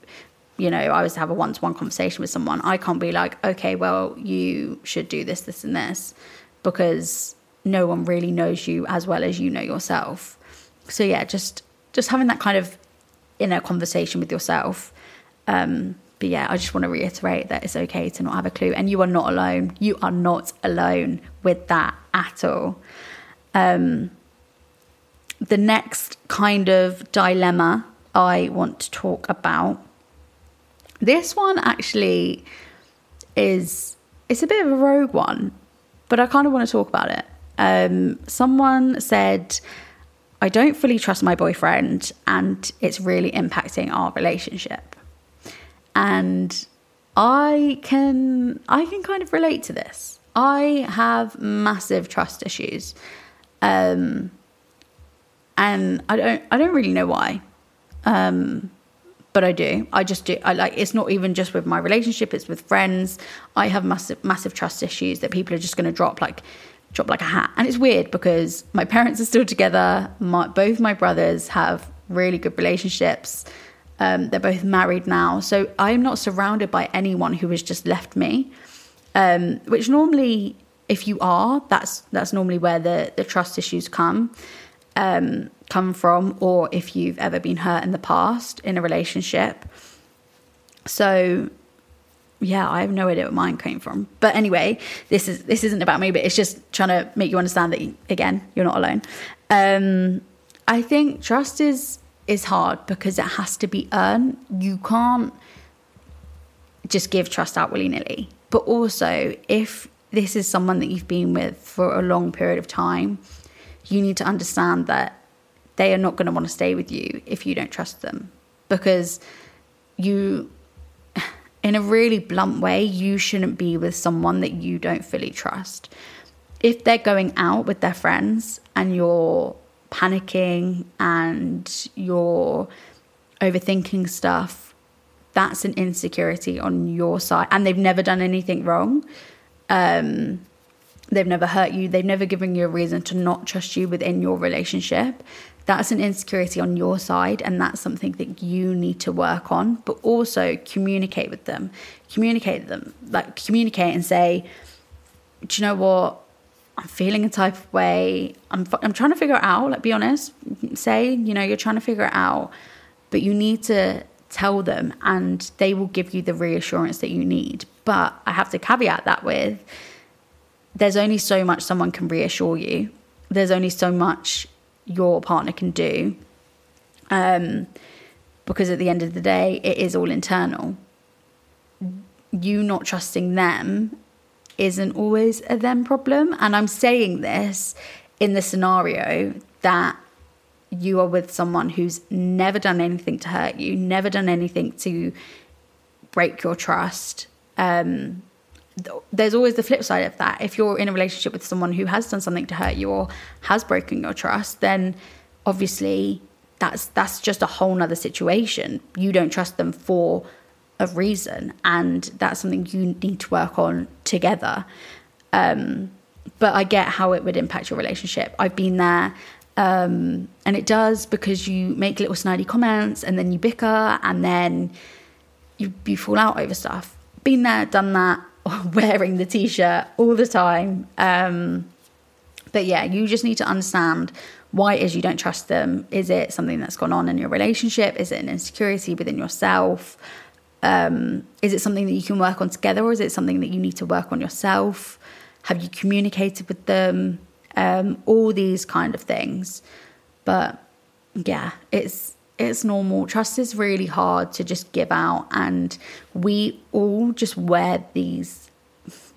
you 0.56 0.70
know, 0.70 0.78
I 0.78 1.02
was 1.02 1.14
to 1.14 1.20
have 1.20 1.30
a 1.30 1.34
one 1.34 1.52
to 1.52 1.60
one 1.60 1.74
conversation 1.74 2.22
with 2.22 2.30
someone, 2.30 2.60
I 2.62 2.76
can't 2.76 2.98
be 2.98 3.12
like, 3.12 3.42
okay, 3.44 3.76
well, 3.76 4.14
you 4.18 4.80
should 4.82 5.08
do 5.08 5.22
this, 5.24 5.42
this, 5.42 5.64
and 5.64 5.76
this, 5.76 6.14
because 6.62 7.36
no 7.64 7.86
one 7.86 8.04
really 8.04 8.30
knows 8.30 8.66
you 8.66 8.86
as 8.86 9.06
well 9.06 9.24
as 9.24 9.38
you 9.38 9.50
know 9.50 9.60
yourself. 9.60 10.38
So 10.88 11.04
yeah, 11.04 11.24
just 11.24 11.62
just 11.92 12.08
having 12.08 12.26
that 12.28 12.40
kind 12.40 12.56
of 12.56 12.78
inner 13.38 13.60
conversation 13.60 14.20
with 14.20 14.30
yourself. 14.30 14.92
Um, 15.46 15.96
but 16.18 16.28
yeah, 16.28 16.46
I 16.50 16.56
just 16.56 16.74
want 16.74 16.82
to 16.82 16.88
reiterate 16.88 17.48
that 17.48 17.64
it's 17.64 17.76
okay 17.76 18.10
to 18.10 18.22
not 18.22 18.34
have 18.34 18.46
a 18.46 18.50
clue, 18.50 18.72
and 18.72 18.90
you 18.90 19.00
are 19.02 19.06
not 19.06 19.32
alone. 19.32 19.76
You 19.78 19.98
are 20.02 20.10
not 20.10 20.52
alone 20.62 21.20
with 21.42 21.68
that 21.68 21.94
at 22.12 22.44
all. 22.44 22.78
Um, 23.54 24.10
the 25.40 25.56
next 25.56 26.16
kind 26.28 26.68
of 26.68 27.10
dilemma 27.12 27.86
I 28.14 28.48
want 28.48 28.80
to 28.80 28.90
talk 28.90 29.28
about. 29.28 29.80
This 31.00 31.36
one 31.36 31.58
actually 31.60 32.44
is 33.36 33.96
it's 34.28 34.42
a 34.42 34.46
bit 34.46 34.66
of 34.66 34.72
a 34.72 34.76
rogue 34.76 35.12
one, 35.14 35.52
but 36.08 36.18
I 36.18 36.26
kind 36.26 36.46
of 36.46 36.52
want 36.52 36.66
to 36.66 36.72
talk 36.72 36.88
about 36.88 37.10
it. 37.10 37.24
Um, 37.58 38.18
someone 38.26 39.00
said, 39.00 39.60
I 40.40 40.48
don't 40.48 40.76
fully 40.76 40.98
trust 40.98 41.22
my 41.22 41.34
boyfriend, 41.34 42.12
and 42.26 42.70
it's 42.80 43.00
really 43.00 43.32
impacting 43.32 43.92
our 43.92 44.12
relationship 44.12 44.96
and 45.98 46.66
I 47.16 47.80
can 47.82 48.60
I 48.68 48.86
can 48.86 49.02
kind 49.02 49.20
of 49.20 49.32
relate 49.32 49.64
to 49.64 49.72
this. 49.72 50.20
I 50.36 50.86
have 50.88 51.38
massive 51.40 52.08
trust 52.08 52.44
issues. 52.46 52.94
Um, 53.60 54.30
and 55.56 56.04
I 56.08 56.16
don't 56.16 56.42
I 56.52 56.56
don't 56.56 56.72
really 56.72 56.92
know 56.92 57.08
why. 57.08 57.42
Um, 58.04 58.70
but 59.32 59.42
I 59.42 59.50
do. 59.50 59.88
I 59.92 60.04
just 60.04 60.24
do. 60.24 60.36
I 60.44 60.52
like 60.52 60.74
it's 60.76 60.94
not 60.94 61.10
even 61.10 61.34
just 61.34 61.52
with 61.52 61.66
my 61.66 61.78
relationship, 61.78 62.32
it's 62.32 62.46
with 62.46 62.60
friends. 62.60 63.18
I 63.56 63.66
have 63.66 63.84
massive 63.84 64.22
massive 64.24 64.54
trust 64.54 64.84
issues 64.84 65.18
that 65.18 65.32
people 65.32 65.56
are 65.56 65.58
just 65.58 65.76
going 65.76 65.86
to 65.86 65.92
drop 65.92 66.20
like 66.20 66.42
drop 66.92 67.08
like 67.08 67.20
a 67.20 67.24
hat. 67.24 67.50
And 67.56 67.66
it's 67.68 67.78
weird 67.78 68.10
because 68.10 68.64
my 68.72 68.84
parents 68.84 69.20
are 69.20 69.24
still 69.24 69.44
together. 69.44 70.10
My 70.18 70.48
both 70.48 70.80
my 70.80 70.94
brothers 70.94 71.48
have 71.48 71.90
really 72.08 72.38
good 72.38 72.56
relationships. 72.56 73.44
Um, 74.00 74.28
they're 74.30 74.40
both 74.40 74.64
married 74.64 75.06
now. 75.06 75.40
So 75.40 75.68
I'm 75.78 76.02
not 76.02 76.18
surrounded 76.18 76.70
by 76.70 76.88
anyone 76.94 77.32
who 77.32 77.48
has 77.48 77.62
just 77.62 77.86
left 77.86 78.16
me. 78.16 78.52
Um, 79.14 79.56
which 79.66 79.88
normally, 79.88 80.56
if 80.88 81.08
you 81.08 81.18
are, 81.20 81.62
that's 81.68 82.00
that's 82.12 82.32
normally 82.32 82.58
where 82.58 82.78
the, 82.78 83.12
the 83.16 83.24
trust 83.24 83.58
issues 83.58 83.88
come 83.88 84.30
um, 84.98 85.50
come 85.70 85.94
from, 85.94 86.36
or 86.40 86.68
if 86.72 86.94
you've 86.94 87.18
ever 87.18 87.40
been 87.40 87.58
hurt 87.58 87.84
in 87.84 87.92
the 87.92 87.98
past 87.98 88.60
in 88.60 88.76
a 88.76 88.82
relationship. 88.82 89.64
So 90.84 91.48
yeah, 92.40 92.68
I 92.70 92.80
have 92.80 92.92
no 92.92 93.08
idea 93.08 93.24
where 93.24 93.32
mine 93.32 93.56
came 93.56 93.80
from. 93.80 94.08
But 94.20 94.34
anyway, 94.34 94.78
this 95.08 95.28
is 95.28 95.44
this 95.44 95.64
isn't 95.64 95.82
about 95.82 96.00
me, 96.00 96.10
but 96.10 96.24
it's 96.24 96.36
just 96.36 96.60
trying 96.72 96.90
to 96.90 97.10
make 97.16 97.30
you 97.30 97.38
understand 97.38 97.72
that 97.72 97.80
again, 98.08 98.42
you're 98.54 98.64
not 98.64 98.76
alone. 98.76 99.02
Um, 99.50 100.20
I 100.66 100.82
think 100.82 101.22
trust 101.22 101.60
is 101.60 101.98
is 102.26 102.44
hard 102.44 102.84
because 102.86 103.18
it 103.18 103.24
has 103.24 103.56
to 103.56 103.66
be 103.66 103.88
earned. 103.92 104.36
You 104.60 104.78
can't 104.78 105.32
just 106.86 107.10
give 107.10 107.30
trust 107.30 107.58
out 107.58 107.72
willy 107.72 107.88
nilly. 107.88 108.28
But 108.50 108.58
also, 108.58 109.34
if 109.48 109.88
this 110.10 110.36
is 110.36 110.46
someone 110.46 110.78
that 110.78 110.86
you've 110.86 111.08
been 111.08 111.34
with 111.34 111.58
for 111.58 111.98
a 111.98 112.02
long 112.02 112.32
period 112.32 112.58
of 112.58 112.66
time, 112.66 113.18
you 113.86 114.00
need 114.00 114.16
to 114.18 114.24
understand 114.24 114.86
that 114.86 115.18
they 115.76 115.94
are 115.94 115.98
not 115.98 116.16
going 116.16 116.26
to 116.26 116.32
want 116.32 116.46
to 116.46 116.52
stay 116.52 116.74
with 116.74 116.90
you 116.90 117.22
if 117.26 117.46
you 117.46 117.54
don't 117.54 117.70
trust 117.70 118.02
them. 118.02 118.30
Because 118.68 119.20
you, 119.96 120.50
in 121.68 121.74
a 121.74 121.82
really 121.82 122.18
blunt 122.18 122.60
way, 122.60 122.82
you 122.82 123.18
shouldn't 123.18 123.58
be 123.58 123.76
with 123.76 123.94
someone 123.94 124.40
that 124.40 124.52
you 124.54 124.78
don't 124.78 125.04
fully 125.04 125.30
trust. 125.30 125.92
If 126.60 126.84
they're 126.84 126.98
going 126.98 127.32
out 127.36 127.66
with 127.66 127.80
their 127.80 127.94
friends 127.94 128.60
and 128.74 128.96
you're 128.96 129.54
panicking 129.90 130.86
and 130.98 131.88
you're 131.94 132.68
overthinking 133.40 134.08
stuff, 134.08 134.74
that's 135.34 135.64
an 135.64 135.74
insecurity 135.74 136.58
on 136.58 136.88
your 136.88 137.20
side. 137.20 137.48
And 137.50 137.66
they've 137.66 137.76
never 137.76 138.02
done 138.02 138.22
anything 138.22 138.64
wrong. 138.64 139.04
Um, 139.68 140.40
they've 141.10 141.26
never 141.26 141.46
hurt 141.46 141.72
you. 141.72 141.88
They've 141.88 142.04
never 142.04 142.24
given 142.24 142.54
you 142.54 142.64
a 142.64 142.68
reason 142.68 143.02
to 143.02 143.14
not 143.14 143.46
trust 143.46 143.76
you 143.76 143.88
within 143.88 144.22
your 144.22 144.38
relationship. 144.38 145.22
That's 145.68 145.92
an 145.92 146.00
insecurity 146.00 146.60
on 146.60 146.78
your 146.78 146.98
side, 146.98 147.42
and 147.42 147.60
that's 147.60 147.78
something 147.78 148.12
that 148.12 148.42
you 148.42 148.74
need 148.74 149.00
to 149.00 149.12
work 149.12 149.52
on. 149.52 149.74
But 149.84 149.98
also 150.02 150.56
communicate 150.64 151.28
with 151.28 151.44
them. 151.44 151.70
Communicate 152.10 152.68
them. 152.68 152.94
Like 153.10 153.36
communicate 153.36 153.94
and 153.94 154.02
say, 154.02 154.46
"Do 155.46 155.60
you 155.60 155.68
know 155.68 155.74
what? 155.74 156.20
I'm 156.78 156.88
feeling 156.88 157.22
a 157.26 157.28
type 157.28 157.52
of 157.52 157.70
way. 157.70 158.34
I'm 158.50 158.66
I'm 158.82 158.94
trying 158.94 159.10
to 159.10 159.16
figure 159.16 159.36
it 159.36 159.44
out. 159.44 159.70
Like, 159.70 159.82
be 159.82 159.92
honest. 159.92 160.32
Say, 160.72 161.12
you 161.12 161.34
know, 161.34 161.42
you're 161.42 161.58
trying 161.58 161.74
to 161.74 161.82
figure 161.82 162.06
it 162.06 162.14
out, 162.14 162.50
but 163.10 163.20
you 163.20 163.34
need 163.34 163.62
to 163.64 164.04
tell 164.30 164.62
them, 164.62 164.94
and 165.02 165.50
they 165.58 165.74
will 165.74 165.88
give 165.88 166.14
you 166.14 166.22
the 166.22 166.32
reassurance 166.32 166.96
that 166.98 167.10
you 167.10 167.22
need. 167.22 167.66
But 167.84 168.14
I 168.26 168.32
have 168.32 168.48
to 168.52 168.58
caveat 168.58 169.04
that 169.04 169.22
with 169.22 169.62
there's 170.74 170.96
only 170.96 171.18
so 171.18 171.44
much 171.44 171.60
someone 171.60 171.90
can 171.90 172.08
reassure 172.08 172.56
you. 172.56 172.88
There's 173.28 173.50
only 173.50 173.68
so 173.68 173.92
much 173.92 174.48
your 174.88 175.20
partner 175.20 175.52
can 175.52 175.70
do. 175.70 176.16
Um, 177.10 177.66
because 178.44 178.70
at 178.70 178.78
the 178.78 178.88
end 178.88 179.02
of 179.02 179.14
the 179.14 179.20
day, 179.20 179.60
it 179.62 179.76
is 179.76 179.94
all 179.94 180.10
internal. 180.10 180.76
You 182.30 182.62
not 182.62 182.84
trusting 182.84 183.34
them 183.34 183.96
isn't 184.56 184.96
always 184.96 185.42
a 185.48 185.56
them 185.56 185.84
problem. 185.84 186.34
And 186.40 186.56
I'm 186.56 186.66
saying 186.66 187.20
this 187.20 187.74
in 188.18 188.32
the 188.32 188.42
scenario 188.42 189.34
that 189.60 189.96
you 190.70 191.00
are 191.00 191.06
with 191.06 191.30
someone 191.30 191.70
who's 191.70 192.00
never 192.10 192.58
done 192.58 192.80
anything 192.80 193.18
to 193.20 193.28
hurt 193.28 193.56
you, 193.56 193.76
never 193.76 194.10
done 194.10 194.28
anything 194.28 194.72
to 194.72 195.12
break 196.10 196.42
your 196.42 196.54
trust, 196.54 197.26
um, 197.56 198.22
there's 199.12 199.34
always 199.34 199.54
the 199.54 199.62
flip 199.62 199.82
side 199.84 200.04
of 200.04 200.16
that. 200.18 200.40
If 200.40 200.58
you're 200.58 200.78
in 200.78 200.88
a 200.88 200.92
relationship 200.92 201.32
with 201.32 201.44
someone 201.44 201.72
who 201.72 201.86
has 201.86 202.10
done 202.10 202.20
something 202.20 202.46
to 202.46 202.54
hurt 202.54 202.76
you 202.76 202.90
or 202.90 203.08
has 203.42 203.64
broken 203.64 204.02
your 204.02 204.14
trust, 204.14 204.60
then 204.60 204.94
obviously 205.46 206.20
that's 206.58 206.86
that's 206.86 207.20
just 207.20 207.42
a 207.42 207.46
whole 207.46 207.74
nother 207.74 207.94
situation. 207.94 208.80
You 208.96 209.12
don't 209.12 209.30
trust 209.30 209.56
them 209.56 209.72
for 209.72 210.24
a 210.80 210.86
reason, 210.88 211.52
and 211.64 212.04
that's 212.18 212.40
something 212.40 212.66
you 212.66 212.96
need 213.02 213.20
to 213.20 213.30
work 213.30 213.58
on 213.58 213.88
together. 214.04 214.64
Um, 215.32 215.90
but 216.38 216.54
I 216.54 216.64
get 216.64 216.88
how 216.88 217.12
it 217.12 217.24
would 217.24 217.36
impact 217.36 217.70
your 217.70 217.78
relationship. 217.78 218.34
I've 218.38 218.56
been 218.56 218.76
there. 218.76 219.14
Um, 219.56 220.28
and 220.46 220.56
it 220.56 220.66
does 220.66 221.04
because 221.04 221.48
you 221.48 221.70
make 221.70 221.98
little 221.98 222.14
snidey 222.14 222.46
comments 222.46 223.02
and 223.02 223.18
then 223.18 223.32
you 223.32 223.40
bicker 223.40 223.98
and 224.04 224.24
then 224.24 224.70
you, 225.56 225.72
you 225.84 225.96
fall 225.96 226.16
out 226.16 226.38
over 226.38 226.54
stuff. 226.54 226.96
Been 227.24 227.42
there, 227.42 227.66
done 227.66 227.92
that, 227.94 228.20
wearing 228.74 229.16
the 229.16 229.26
t 229.26 229.48
shirt 229.48 229.86
all 229.96 230.14
the 230.14 230.26
time. 230.26 230.86
Um, 230.98 231.68
but 232.52 232.64
yeah, 232.64 232.84
you 232.84 233.06
just 233.06 233.24
need 233.24 233.36
to 233.36 233.44
understand 233.44 234.12
why 234.50 234.74
it 234.74 234.82
is 234.82 234.96
you 234.96 235.02
don't 235.02 235.18
trust 235.18 235.48
them. 235.48 235.86
Is 235.90 236.10
it 236.10 236.32
something 236.32 236.60
that's 236.60 236.76
gone 236.76 236.92
on 236.92 237.08
in 237.08 237.18
your 237.18 237.28
relationship? 237.28 237.96
Is 237.96 238.12
it 238.12 238.22
an 238.22 238.28
insecurity 238.28 238.94
within 238.94 239.18
yourself? 239.18 239.98
Um, 240.62 241.26
is 241.42 241.52
it 241.52 241.60
something 241.60 241.86
that 241.86 241.92
you 241.92 242.02
can 242.02 242.18
work 242.18 242.40
on 242.40 242.50
together 242.50 242.82
or 242.82 242.92
is 242.92 243.00
it 243.00 243.12
something 243.12 243.40
that 243.40 243.48
you 243.48 243.60
need 243.60 243.76
to 243.76 243.86
work 243.86 244.10
on 244.10 244.20
yourself? 244.20 244.98
Have 245.42 245.62
you 245.62 245.68
communicated 245.68 246.48
with 246.48 246.64
them? 246.66 247.20
Um, 247.56 248.02
all 248.06 248.32
these 248.32 248.64
kind 248.64 248.94
of 248.94 249.02
things. 249.02 249.62
But 250.24 250.62
yeah, 251.14 251.52
it's 251.72 252.14
it's 252.38 252.64
normal. 252.64 253.06
Trust 253.06 253.38
is 253.38 253.54
really 253.56 253.86
hard 253.86 254.32
to 254.34 254.44
just 254.44 254.70
give 254.72 254.92
out, 254.92 255.26
and 255.32 255.76
we 256.14 256.60
all 256.72 257.12
just 257.12 257.36
wear 257.36 257.84
these. 257.92 258.50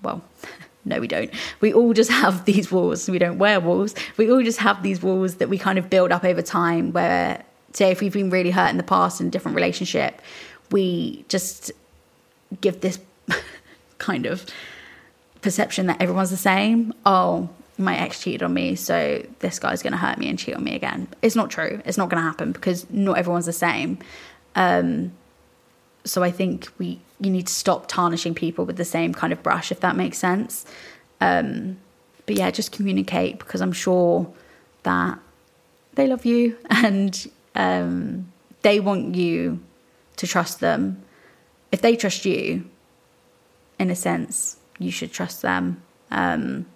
Well, 0.02 0.22
no, 0.84 1.00
we 1.00 1.08
don't. 1.08 1.30
We 1.60 1.72
all 1.72 1.92
just 1.92 2.10
have 2.10 2.44
these 2.46 2.70
walls. 2.70 3.08
We 3.08 3.18
don't 3.18 3.38
wear 3.38 3.60
walls. 3.60 3.94
We 4.16 4.30
all 4.30 4.42
just 4.42 4.58
have 4.58 4.82
these 4.82 5.02
walls 5.02 5.36
that 5.36 5.48
we 5.48 5.58
kind 5.58 5.78
of 5.78 5.88
build 5.88 6.12
up 6.12 6.24
over 6.24 6.42
time. 6.42 6.92
Where, 6.92 7.44
say, 7.72 7.90
if 7.90 8.00
we've 8.00 8.12
been 8.12 8.30
really 8.30 8.50
hurt 8.50 8.70
in 8.70 8.76
the 8.76 8.82
past 8.82 9.20
in 9.20 9.28
a 9.28 9.30
different 9.30 9.54
relationship, 9.54 10.20
we 10.70 11.24
just 11.28 11.70
give 12.60 12.80
this 12.80 12.98
kind 13.98 14.26
of 14.26 14.46
perception 15.42 15.86
that 15.86 16.00
everyone's 16.00 16.30
the 16.30 16.36
same. 16.36 16.92
Oh, 17.06 17.50
my 17.84 17.96
ex 17.96 18.22
cheated 18.22 18.42
on 18.42 18.54
me, 18.54 18.74
so 18.74 19.24
this 19.40 19.58
guy's 19.58 19.82
going 19.82 19.92
to 19.92 19.98
hurt 19.98 20.18
me 20.18 20.28
and 20.28 20.38
cheat 20.38 20.54
on 20.54 20.64
me 20.64 20.74
again. 20.74 21.08
It's 21.22 21.36
not 21.36 21.50
true. 21.50 21.80
It's 21.84 21.98
not 21.98 22.08
going 22.08 22.22
to 22.22 22.28
happen 22.28 22.52
because 22.52 22.88
not 22.90 23.18
everyone's 23.18 23.46
the 23.46 23.52
same. 23.52 23.98
Um, 24.54 25.12
so 26.04 26.22
I 26.22 26.30
think 26.30 26.68
we 26.78 27.00
you 27.20 27.30
need 27.30 27.46
to 27.46 27.52
stop 27.52 27.86
tarnishing 27.86 28.34
people 28.34 28.64
with 28.64 28.76
the 28.76 28.84
same 28.84 29.14
kind 29.14 29.32
of 29.32 29.42
brush, 29.42 29.70
if 29.70 29.80
that 29.80 29.96
makes 29.96 30.18
sense. 30.18 30.66
Um, 31.20 31.78
but 32.26 32.36
yeah, 32.36 32.50
just 32.50 32.72
communicate 32.72 33.38
because 33.38 33.60
I'm 33.60 33.72
sure 33.72 34.32
that 34.82 35.18
they 35.94 36.06
love 36.08 36.24
you 36.24 36.56
and 36.70 37.30
um, 37.54 38.32
they 38.62 38.80
want 38.80 39.14
you 39.14 39.60
to 40.16 40.26
trust 40.26 40.60
them. 40.60 41.02
If 41.70 41.80
they 41.80 41.96
trust 41.96 42.24
you, 42.24 42.68
in 43.78 43.90
a 43.90 43.96
sense, 43.96 44.56
you 44.78 44.90
should 44.90 45.12
trust 45.12 45.42
them. 45.42 45.82
Um, 46.10 46.66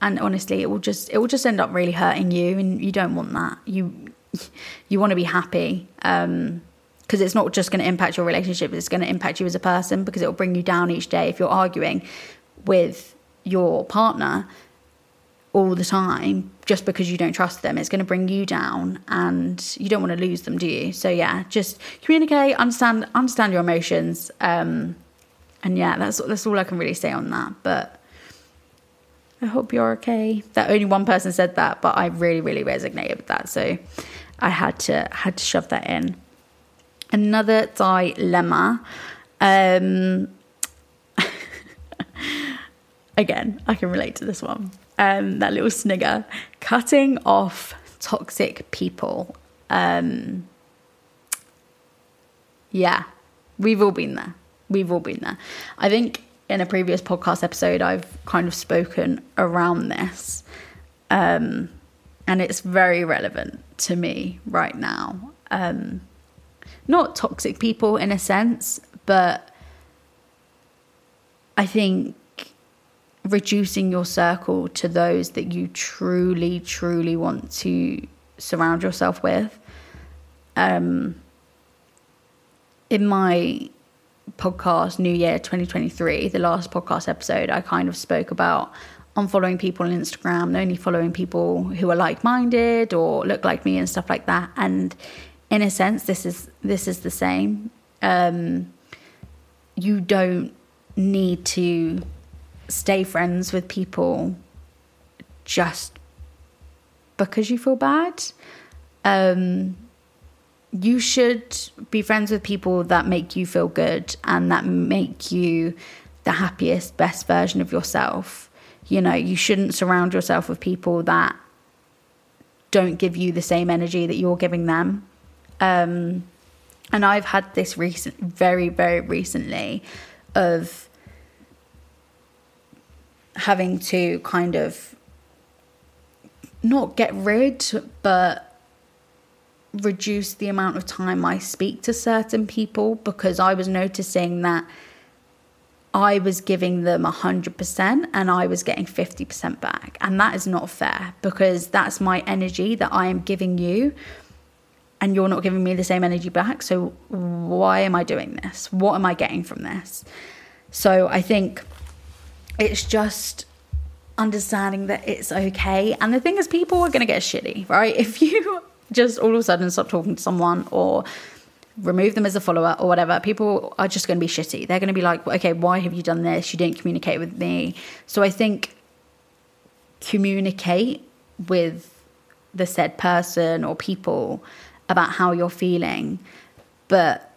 and 0.00 0.18
honestly, 0.20 0.62
it 0.62 0.70
will 0.70 0.78
just 0.78 1.10
it 1.10 1.18
will 1.18 1.26
just 1.26 1.46
end 1.46 1.60
up 1.60 1.72
really 1.72 1.92
hurting 1.92 2.30
you, 2.30 2.58
and 2.58 2.82
you 2.82 2.92
don't 2.92 3.14
want 3.14 3.32
that. 3.32 3.58
You 3.64 4.12
you 4.88 5.00
want 5.00 5.10
to 5.10 5.16
be 5.16 5.24
happy 5.24 5.88
because 5.96 6.24
um, 6.24 6.60
it's 7.10 7.34
not 7.34 7.52
just 7.52 7.70
going 7.70 7.80
to 7.80 7.88
impact 7.88 8.16
your 8.16 8.26
relationship; 8.26 8.72
it's 8.72 8.88
going 8.88 9.00
to 9.00 9.08
impact 9.08 9.40
you 9.40 9.46
as 9.46 9.54
a 9.54 9.60
person 9.60 10.04
because 10.04 10.22
it 10.22 10.26
will 10.26 10.32
bring 10.32 10.54
you 10.54 10.62
down 10.62 10.90
each 10.90 11.08
day 11.08 11.28
if 11.28 11.38
you're 11.38 11.48
arguing 11.48 12.02
with 12.64 13.14
your 13.44 13.84
partner 13.84 14.46
all 15.52 15.74
the 15.74 15.84
time 15.84 16.50
just 16.66 16.84
because 16.84 17.10
you 17.10 17.16
don't 17.16 17.32
trust 17.32 17.62
them 17.62 17.78
it's 17.78 17.88
going 17.88 17.98
to 17.98 18.04
bring 18.04 18.28
you 18.28 18.44
down 18.44 19.02
and 19.08 19.76
you 19.80 19.88
don't 19.88 20.02
want 20.02 20.12
to 20.12 20.24
lose 20.24 20.42
them 20.42 20.58
do 20.58 20.66
you 20.66 20.92
so 20.92 21.08
yeah 21.08 21.42
just 21.48 21.78
communicate 22.02 22.54
understand 22.56 23.08
understand 23.14 23.52
your 23.52 23.60
emotions 23.60 24.30
um, 24.40 24.94
and 25.64 25.78
yeah 25.78 25.96
that's 25.96 26.18
that's 26.18 26.46
all 26.46 26.58
i 26.58 26.64
can 26.64 26.76
really 26.76 26.94
say 26.94 27.10
on 27.10 27.30
that 27.30 27.52
but 27.62 27.97
I 29.40 29.46
hope 29.46 29.72
you're 29.72 29.92
okay. 29.92 30.42
That 30.54 30.70
only 30.70 30.84
one 30.84 31.04
person 31.04 31.32
said 31.32 31.54
that, 31.56 31.80
but 31.80 31.96
I 31.96 32.06
really, 32.06 32.40
really 32.40 32.64
resonated 32.64 33.18
with 33.18 33.26
that. 33.28 33.48
So 33.48 33.78
I 34.40 34.48
had 34.48 34.78
to 34.80 35.08
had 35.12 35.36
to 35.36 35.44
shove 35.44 35.68
that 35.68 35.88
in. 35.88 36.16
Another 37.12 37.66
dilemma. 37.66 38.84
Um, 39.40 40.28
again, 43.16 43.62
I 43.66 43.74
can 43.74 43.90
relate 43.90 44.16
to 44.16 44.24
this 44.24 44.42
one. 44.42 44.72
Um, 44.98 45.38
that 45.38 45.52
little 45.52 45.70
snigger. 45.70 46.24
Cutting 46.60 47.18
off 47.24 47.74
toxic 48.00 48.68
people. 48.72 49.36
Um, 49.70 50.48
yeah, 52.70 53.04
we've 53.58 53.80
all 53.80 53.92
been 53.92 54.14
there. 54.14 54.34
We've 54.68 54.90
all 54.90 55.00
been 55.00 55.20
there. 55.20 55.38
I 55.78 55.88
think 55.88 56.22
in 56.48 56.60
a 56.60 56.66
previous 56.66 57.02
podcast 57.02 57.42
episode, 57.42 57.82
I've 57.82 58.18
kind 58.24 58.48
of 58.48 58.54
spoken 58.54 59.22
around 59.36 59.88
this. 59.88 60.42
Um, 61.10 61.68
and 62.26 62.42
it's 62.42 62.60
very 62.60 63.04
relevant 63.04 63.62
to 63.78 63.96
me 63.96 64.40
right 64.46 64.74
now. 64.74 65.32
Um, 65.50 66.00
not 66.86 67.16
toxic 67.16 67.58
people 67.58 67.96
in 67.96 68.12
a 68.12 68.18
sense, 68.18 68.80
but 69.06 69.50
I 71.56 71.66
think 71.66 72.14
reducing 73.24 73.90
your 73.90 74.04
circle 74.04 74.68
to 74.68 74.88
those 74.88 75.30
that 75.30 75.52
you 75.52 75.68
truly, 75.68 76.60
truly 76.60 77.16
want 77.16 77.50
to 77.50 78.06
surround 78.38 78.82
yourself 78.82 79.22
with. 79.22 79.58
Um, 80.56 81.20
in 82.90 83.06
my 83.06 83.68
podcast, 84.36 84.98
New 84.98 85.12
Year 85.12 85.38
2023, 85.38 86.28
the 86.28 86.38
last 86.38 86.70
podcast 86.70 87.08
episode, 87.08 87.50
I 87.50 87.60
kind 87.60 87.88
of 87.88 87.96
spoke 87.96 88.30
about 88.30 88.72
unfollowing 89.16 89.58
people 89.58 89.86
on 89.86 89.92
Instagram, 89.92 90.44
and 90.44 90.56
only 90.56 90.76
following 90.76 91.12
people 91.12 91.64
who 91.64 91.90
are 91.90 91.96
like 91.96 92.22
minded 92.22 92.94
or 92.94 93.26
look 93.26 93.44
like 93.44 93.64
me 93.64 93.78
and 93.78 93.88
stuff 93.88 94.08
like 94.08 94.26
that. 94.26 94.50
And 94.56 94.94
in 95.50 95.62
a 95.62 95.70
sense, 95.70 96.04
this 96.04 96.24
is 96.26 96.50
this 96.62 96.86
is 96.86 97.00
the 97.00 97.10
same. 97.10 97.70
Um, 98.02 98.72
you 99.74 100.00
don't 100.00 100.52
need 100.96 101.44
to 101.44 102.00
stay 102.68 103.02
friends 103.04 103.52
with 103.52 103.68
people 103.68 104.36
just 105.44 105.98
because 107.16 107.50
you 107.50 107.58
feel 107.58 107.76
bad. 107.76 108.22
Um, 109.04 109.76
you 110.72 111.00
should 111.00 111.56
be 111.90 112.02
friends 112.02 112.30
with 112.30 112.42
people 112.42 112.84
that 112.84 113.06
make 113.06 113.36
you 113.36 113.46
feel 113.46 113.68
good 113.68 114.14
and 114.24 114.50
that 114.52 114.64
make 114.64 115.32
you 115.32 115.74
the 116.24 116.32
happiest, 116.32 116.96
best 116.96 117.26
version 117.26 117.60
of 117.60 117.72
yourself. 117.72 118.50
You 118.86 119.00
know, 119.00 119.14
you 119.14 119.36
shouldn't 119.36 119.74
surround 119.74 120.14
yourself 120.14 120.48
with 120.48 120.60
people 120.60 121.02
that 121.04 121.34
don't 122.70 122.96
give 122.96 123.16
you 123.16 123.32
the 123.32 123.42
same 123.42 123.70
energy 123.70 124.06
that 124.06 124.16
you're 124.16 124.36
giving 124.36 124.66
them. 124.66 125.06
Um, 125.60 126.24
and 126.92 127.04
I've 127.04 127.24
had 127.24 127.54
this 127.54 127.76
recent, 127.78 128.18
very, 128.20 128.68
very 128.68 129.00
recently, 129.00 129.82
of 130.34 130.88
having 133.36 133.78
to 133.78 134.18
kind 134.20 134.54
of 134.54 134.94
not 136.62 136.96
get 136.96 137.14
rid, 137.14 137.64
but 138.02 138.47
reduce 139.74 140.34
the 140.34 140.48
amount 140.48 140.76
of 140.76 140.86
time 140.86 141.24
I 141.24 141.38
speak 141.38 141.82
to 141.82 141.92
certain 141.92 142.46
people 142.46 142.96
because 142.96 143.38
I 143.38 143.54
was 143.54 143.68
noticing 143.68 144.42
that 144.42 144.64
I 145.94 146.18
was 146.18 146.40
giving 146.40 146.82
them 146.82 147.04
100% 147.04 148.06
and 148.12 148.30
I 148.30 148.46
was 148.46 148.62
getting 148.62 148.86
50% 148.86 149.60
back. 149.60 149.98
And 150.00 150.20
that 150.20 150.34
is 150.34 150.46
not 150.46 150.70
fair 150.70 151.14
because 151.22 151.68
that's 151.68 152.00
my 152.00 152.20
energy 152.20 152.74
that 152.76 152.92
I 152.92 153.06
am 153.06 153.20
giving 153.20 153.58
you 153.58 153.94
and 155.00 155.14
you're 155.14 155.28
not 155.28 155.42
giving 155.42 155.62
me 155.62 155.74
the 155.74 155.84
same 155.84 156.04
energy 156.04 156.28
back. 156.28 156.62
So 156.62 156.88
why 157.08 157.80
am 157.80 157.94
I 157.94 158.04
doing 158.04 158.38
this? 158.42 158.72
What 158.72 158.94
am 158.94 159.06
I 159.06 159.14
getting 159.14 159.42
from 159.44 159.62
this? 159.62 160.04
So 160.70 161.08
I 161.08 161.22
think 161.22 161.64
it's 162.58 162.84
just 162.84 163.46
understanding 164.18 164.88
that 164.88 165.08
it's 165.08 165.30
okay. 165.30 165.96
And 166.00 166.12
the 166.12 166.20
thing 166.20 166.36
is, 166.36 166.48
people 166.48 166.82
are 166.82 166.90
going 166.90 167.00
to 167.00 167.06
get 167.06 167.22
shitty, 167.22 167.68
right? 167.68 167.94
If 168.08 168.20
you 168.20 168.62
just 168.92 169.18
all 169.18 169.30
of 169.30 169.40
a 169.40 169.42
sudden 169.42 169.70
stop 169.70 169.88
talking 169.88 170.16
to 170.16 170.22
someone 170.22 170.66
or 170.70 171.04
remove 171.82 172.14
them 172.14 172.26
as 172.26 172.34
a 172.34 172.40
follower 172.40 172.76
or 172.78 172.88
whatever, 172.88 173.20
people 173.20 173.74
are 173.78 173.88
just 173.88 174.08
going 174.08 174.18
to 174.18 174.20
be 174.20 174.28
shitty. 174.28 174.66
They're 174.66 174.80
going 174.80 174.88
to 174.88 174.94
be 174.94 175.02
like, 175.02 175.26
okay, 175.26 175.52
why 175.52 175.78
have 175.78 175.94
you 175.94 176.02
done 176.02 176.22
this? 176.22 176.52
You 176.52 176.58
didn't 176.58 176.78
communicate 176.78 177.20
with 177.20 177.38
me. 177.38 177.74
So 178.06 178.22
I 178.22 178.30
think 178.30 178.74
communicate 180.00 181.08
with 181.46 181.94
the 182.54 182.66
said 182.66 182.98
person 182.98 183.64
or 183.64 183.76
people 183.76 184.42
about 184.88 185.10
how 185.10 185.32
you're 185.32 185.50
feeling. 185.50 186.18
But 186.88 187.30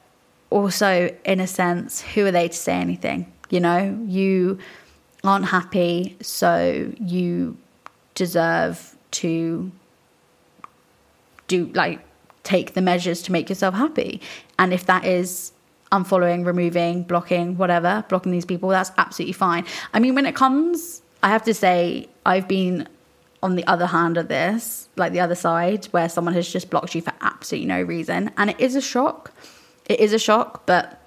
also, 0.49 1.15
in 1.25 1.39
a 1.39 1.47
sense, 1.47 2.01
who 2.01 2.25
are 2.25 2.31
they 2.31 2.47
to 2.47 2.57
say 2.57 2.73
anything? 2.73 3.31
You 3.49 3.59
know, 3.59 3.99
you 4.07 4.59
aren't 5.23 5.45
happy, 5.45 6.17
so 6.21 6.91
you 6.99 7.57
deserve 8.15 8.95
to 9.11 9.71
do 11.51 11.71
like 11.73 11.99
take 12.43 12.73
the 12.73 12.81
measures 12.81 13.21
to 13.23 13.31
make 13.31 13.49
yourself 13.49 13.75
happy. 13.75 14.21
And 14.57 14.73
if 14.73 14.85
that 14.85 15.05
is 15.05 15.51
unfollowing, 15.91 16.45
removing, 16.45 17.03
blocking, 17.03 17.57
whatever, 17.57 18.03
blocking 18.09 18.31
these 18.31 18.45
people, 18.45 18.69
that's 18.69 18.91
absolutely 18.97 19.33
fine. 19.33 19.65
I 19.93 19.99
mean, 19.99 20.15
when 20.15 20.25
it 20.25 20.35
comes, 20.35 21.01
I 21.21 21.29
have 21.29 21.43
to 21.43 21.53
say, 21.53 22.07
I've 22.25 22.47
been 22.47 22.87
on 23.43 23.55
the 23.55 23.65
other 23.67 23.87
hand 23.87 24.17
of 24.17 24.27
this, 24.27 24.87
like 24.95 25.11
the 25.11 25.19
other 25.19 25.35
side, 25.35 25.85
where 25.85 26.07
someone 26.09 26.33
has 26.33 26.51
just 26.51 26.69
blocked 26.69 26.95
you 26.95 27.01
for 27.01 27.13
absolutely 27.21 27.67
no 27.67 27.81
reason. 27.81 28.31
And 28.37 28.49
it 28.51 28.59
is 28.59 28.75
a 28.75 28.81
shock. 28.81 29.33
It 29.85 29.99
is 29.99 30.13
a 30.13 30.19
shock, 30.19 30.65
but 30.65 31.01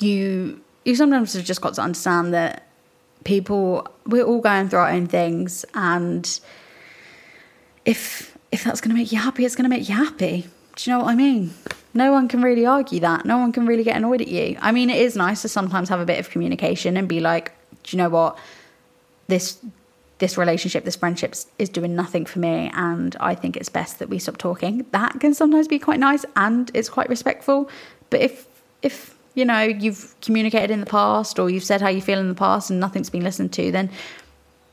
you 0.00 0.60
you 0.84 0.94
sometimes 0.94 1.34
have 1.34 1.44
just 1.44 1.60
got 1.60 1.74
to 1.74 1.82
understand 1.82 2.32
that 2.32 2.66
people 3.24 3.86
we're 4.06 4.24
all 4.24 4.40
going 4.40 4.68
through 4.68 4.78
our 4.78 4.90
own 4.90 5.06
things 5.06 5.64
and 5.74 6.40
if 7.84 8.27
if 8.50 8.64
that's 8.64 8.80
going 8.80 8.90
to 8.90 8.96
make 8.96 9.12
you 9.12 9.18
happy 9.18 9.44
it's 9.44 9.56
going 9.56 9.68
to 9.68 9.76
make 9.76 9.88
you 9.88 9.94
happy. 9.94 10.46
Do 10.76 10.90
you 10.90 10.96
know 10.96 11.04
what 11.04 11.10
i 11.10 11.14
mean? 11.14 11.52
No 11.94 12.12
one 12.12 12.28
can 12.28 12.42
really 12.42 12.66
argue 12.66 13.00
that. 13.00 13.24
No 13.24 13.38
one 13.38 13.50
can 13.50 13.66
really 13.66 13.82
get 13.82 13.96
annoyed 13.96 14.20
at 14.20 14.28
you. 14.28 14.56
I 14.60 14.72
mean 14.72 14.90
it 14.90 15.00
is 15.00 15.16
nice 15.16 15.42
to 15.42 15.48
sometimes 15.48 15.88
have 15.88 16.00
a 16.00 16.04
bit 16.04 16.18
of 16.18 16.30
communication 16.30 16.96
and 16.96 17.08
be 17.08 17.20
like 17.20 17.52
do 17.82 17.96
you 17.96 18.02
know 18.02 18.08
what? 18.08 18.38
This 19.26 19.58
this 20.18 20.36
relationship 20.36 20.84
this 20.84 20.96
friendship 20.96 21.34
is 21.58 21.68
doing 21.68 21.94
nothing 21.94 22.26
for 22.26 22.40
me 22.40 22.68
and 22.74 23.14
i 23.20 23.36
think 23.36 23.56
it's 23.56 23.68
best 23.68 24.00
that 24.00 24.08
we 24.08 24.18
stop 24.18 24.36
talking. 24.36 24.84
That 24.90 25.20
can 25.20 25.34
sometimes 25.34 25.68
be 25.68 25.78
quite 25.78 26.00
nice 26.00 26.24
and 26.36 26.70
it's 26.74 26.88
quite 26.88 27.08
respectful 27.08 27.70
but 28.10 28.20
if 28.20 28.46
if 28.82 29.18
you 29.38 29.44
know, 29.44 29.62
you've 29.62 30.16
communicated 30.20 30.68
in 30.68 30.80
the 30.80 30.86
past 30.86 31.38
or 31.38 31.48
you've 31.48 31.62
said 31.62 31.80
how 31.80 31.88
you 31.88 32.02
feel 32.02 32.18
in 32.18 32.28
the 32.28 32.34
past 32.34 32.70
and 32.70 32.80
nothing's 32.80 33.08
been 33.08 33.22
listened 33.22 33.52
to, 33.52 33.70
then 33.70 33.88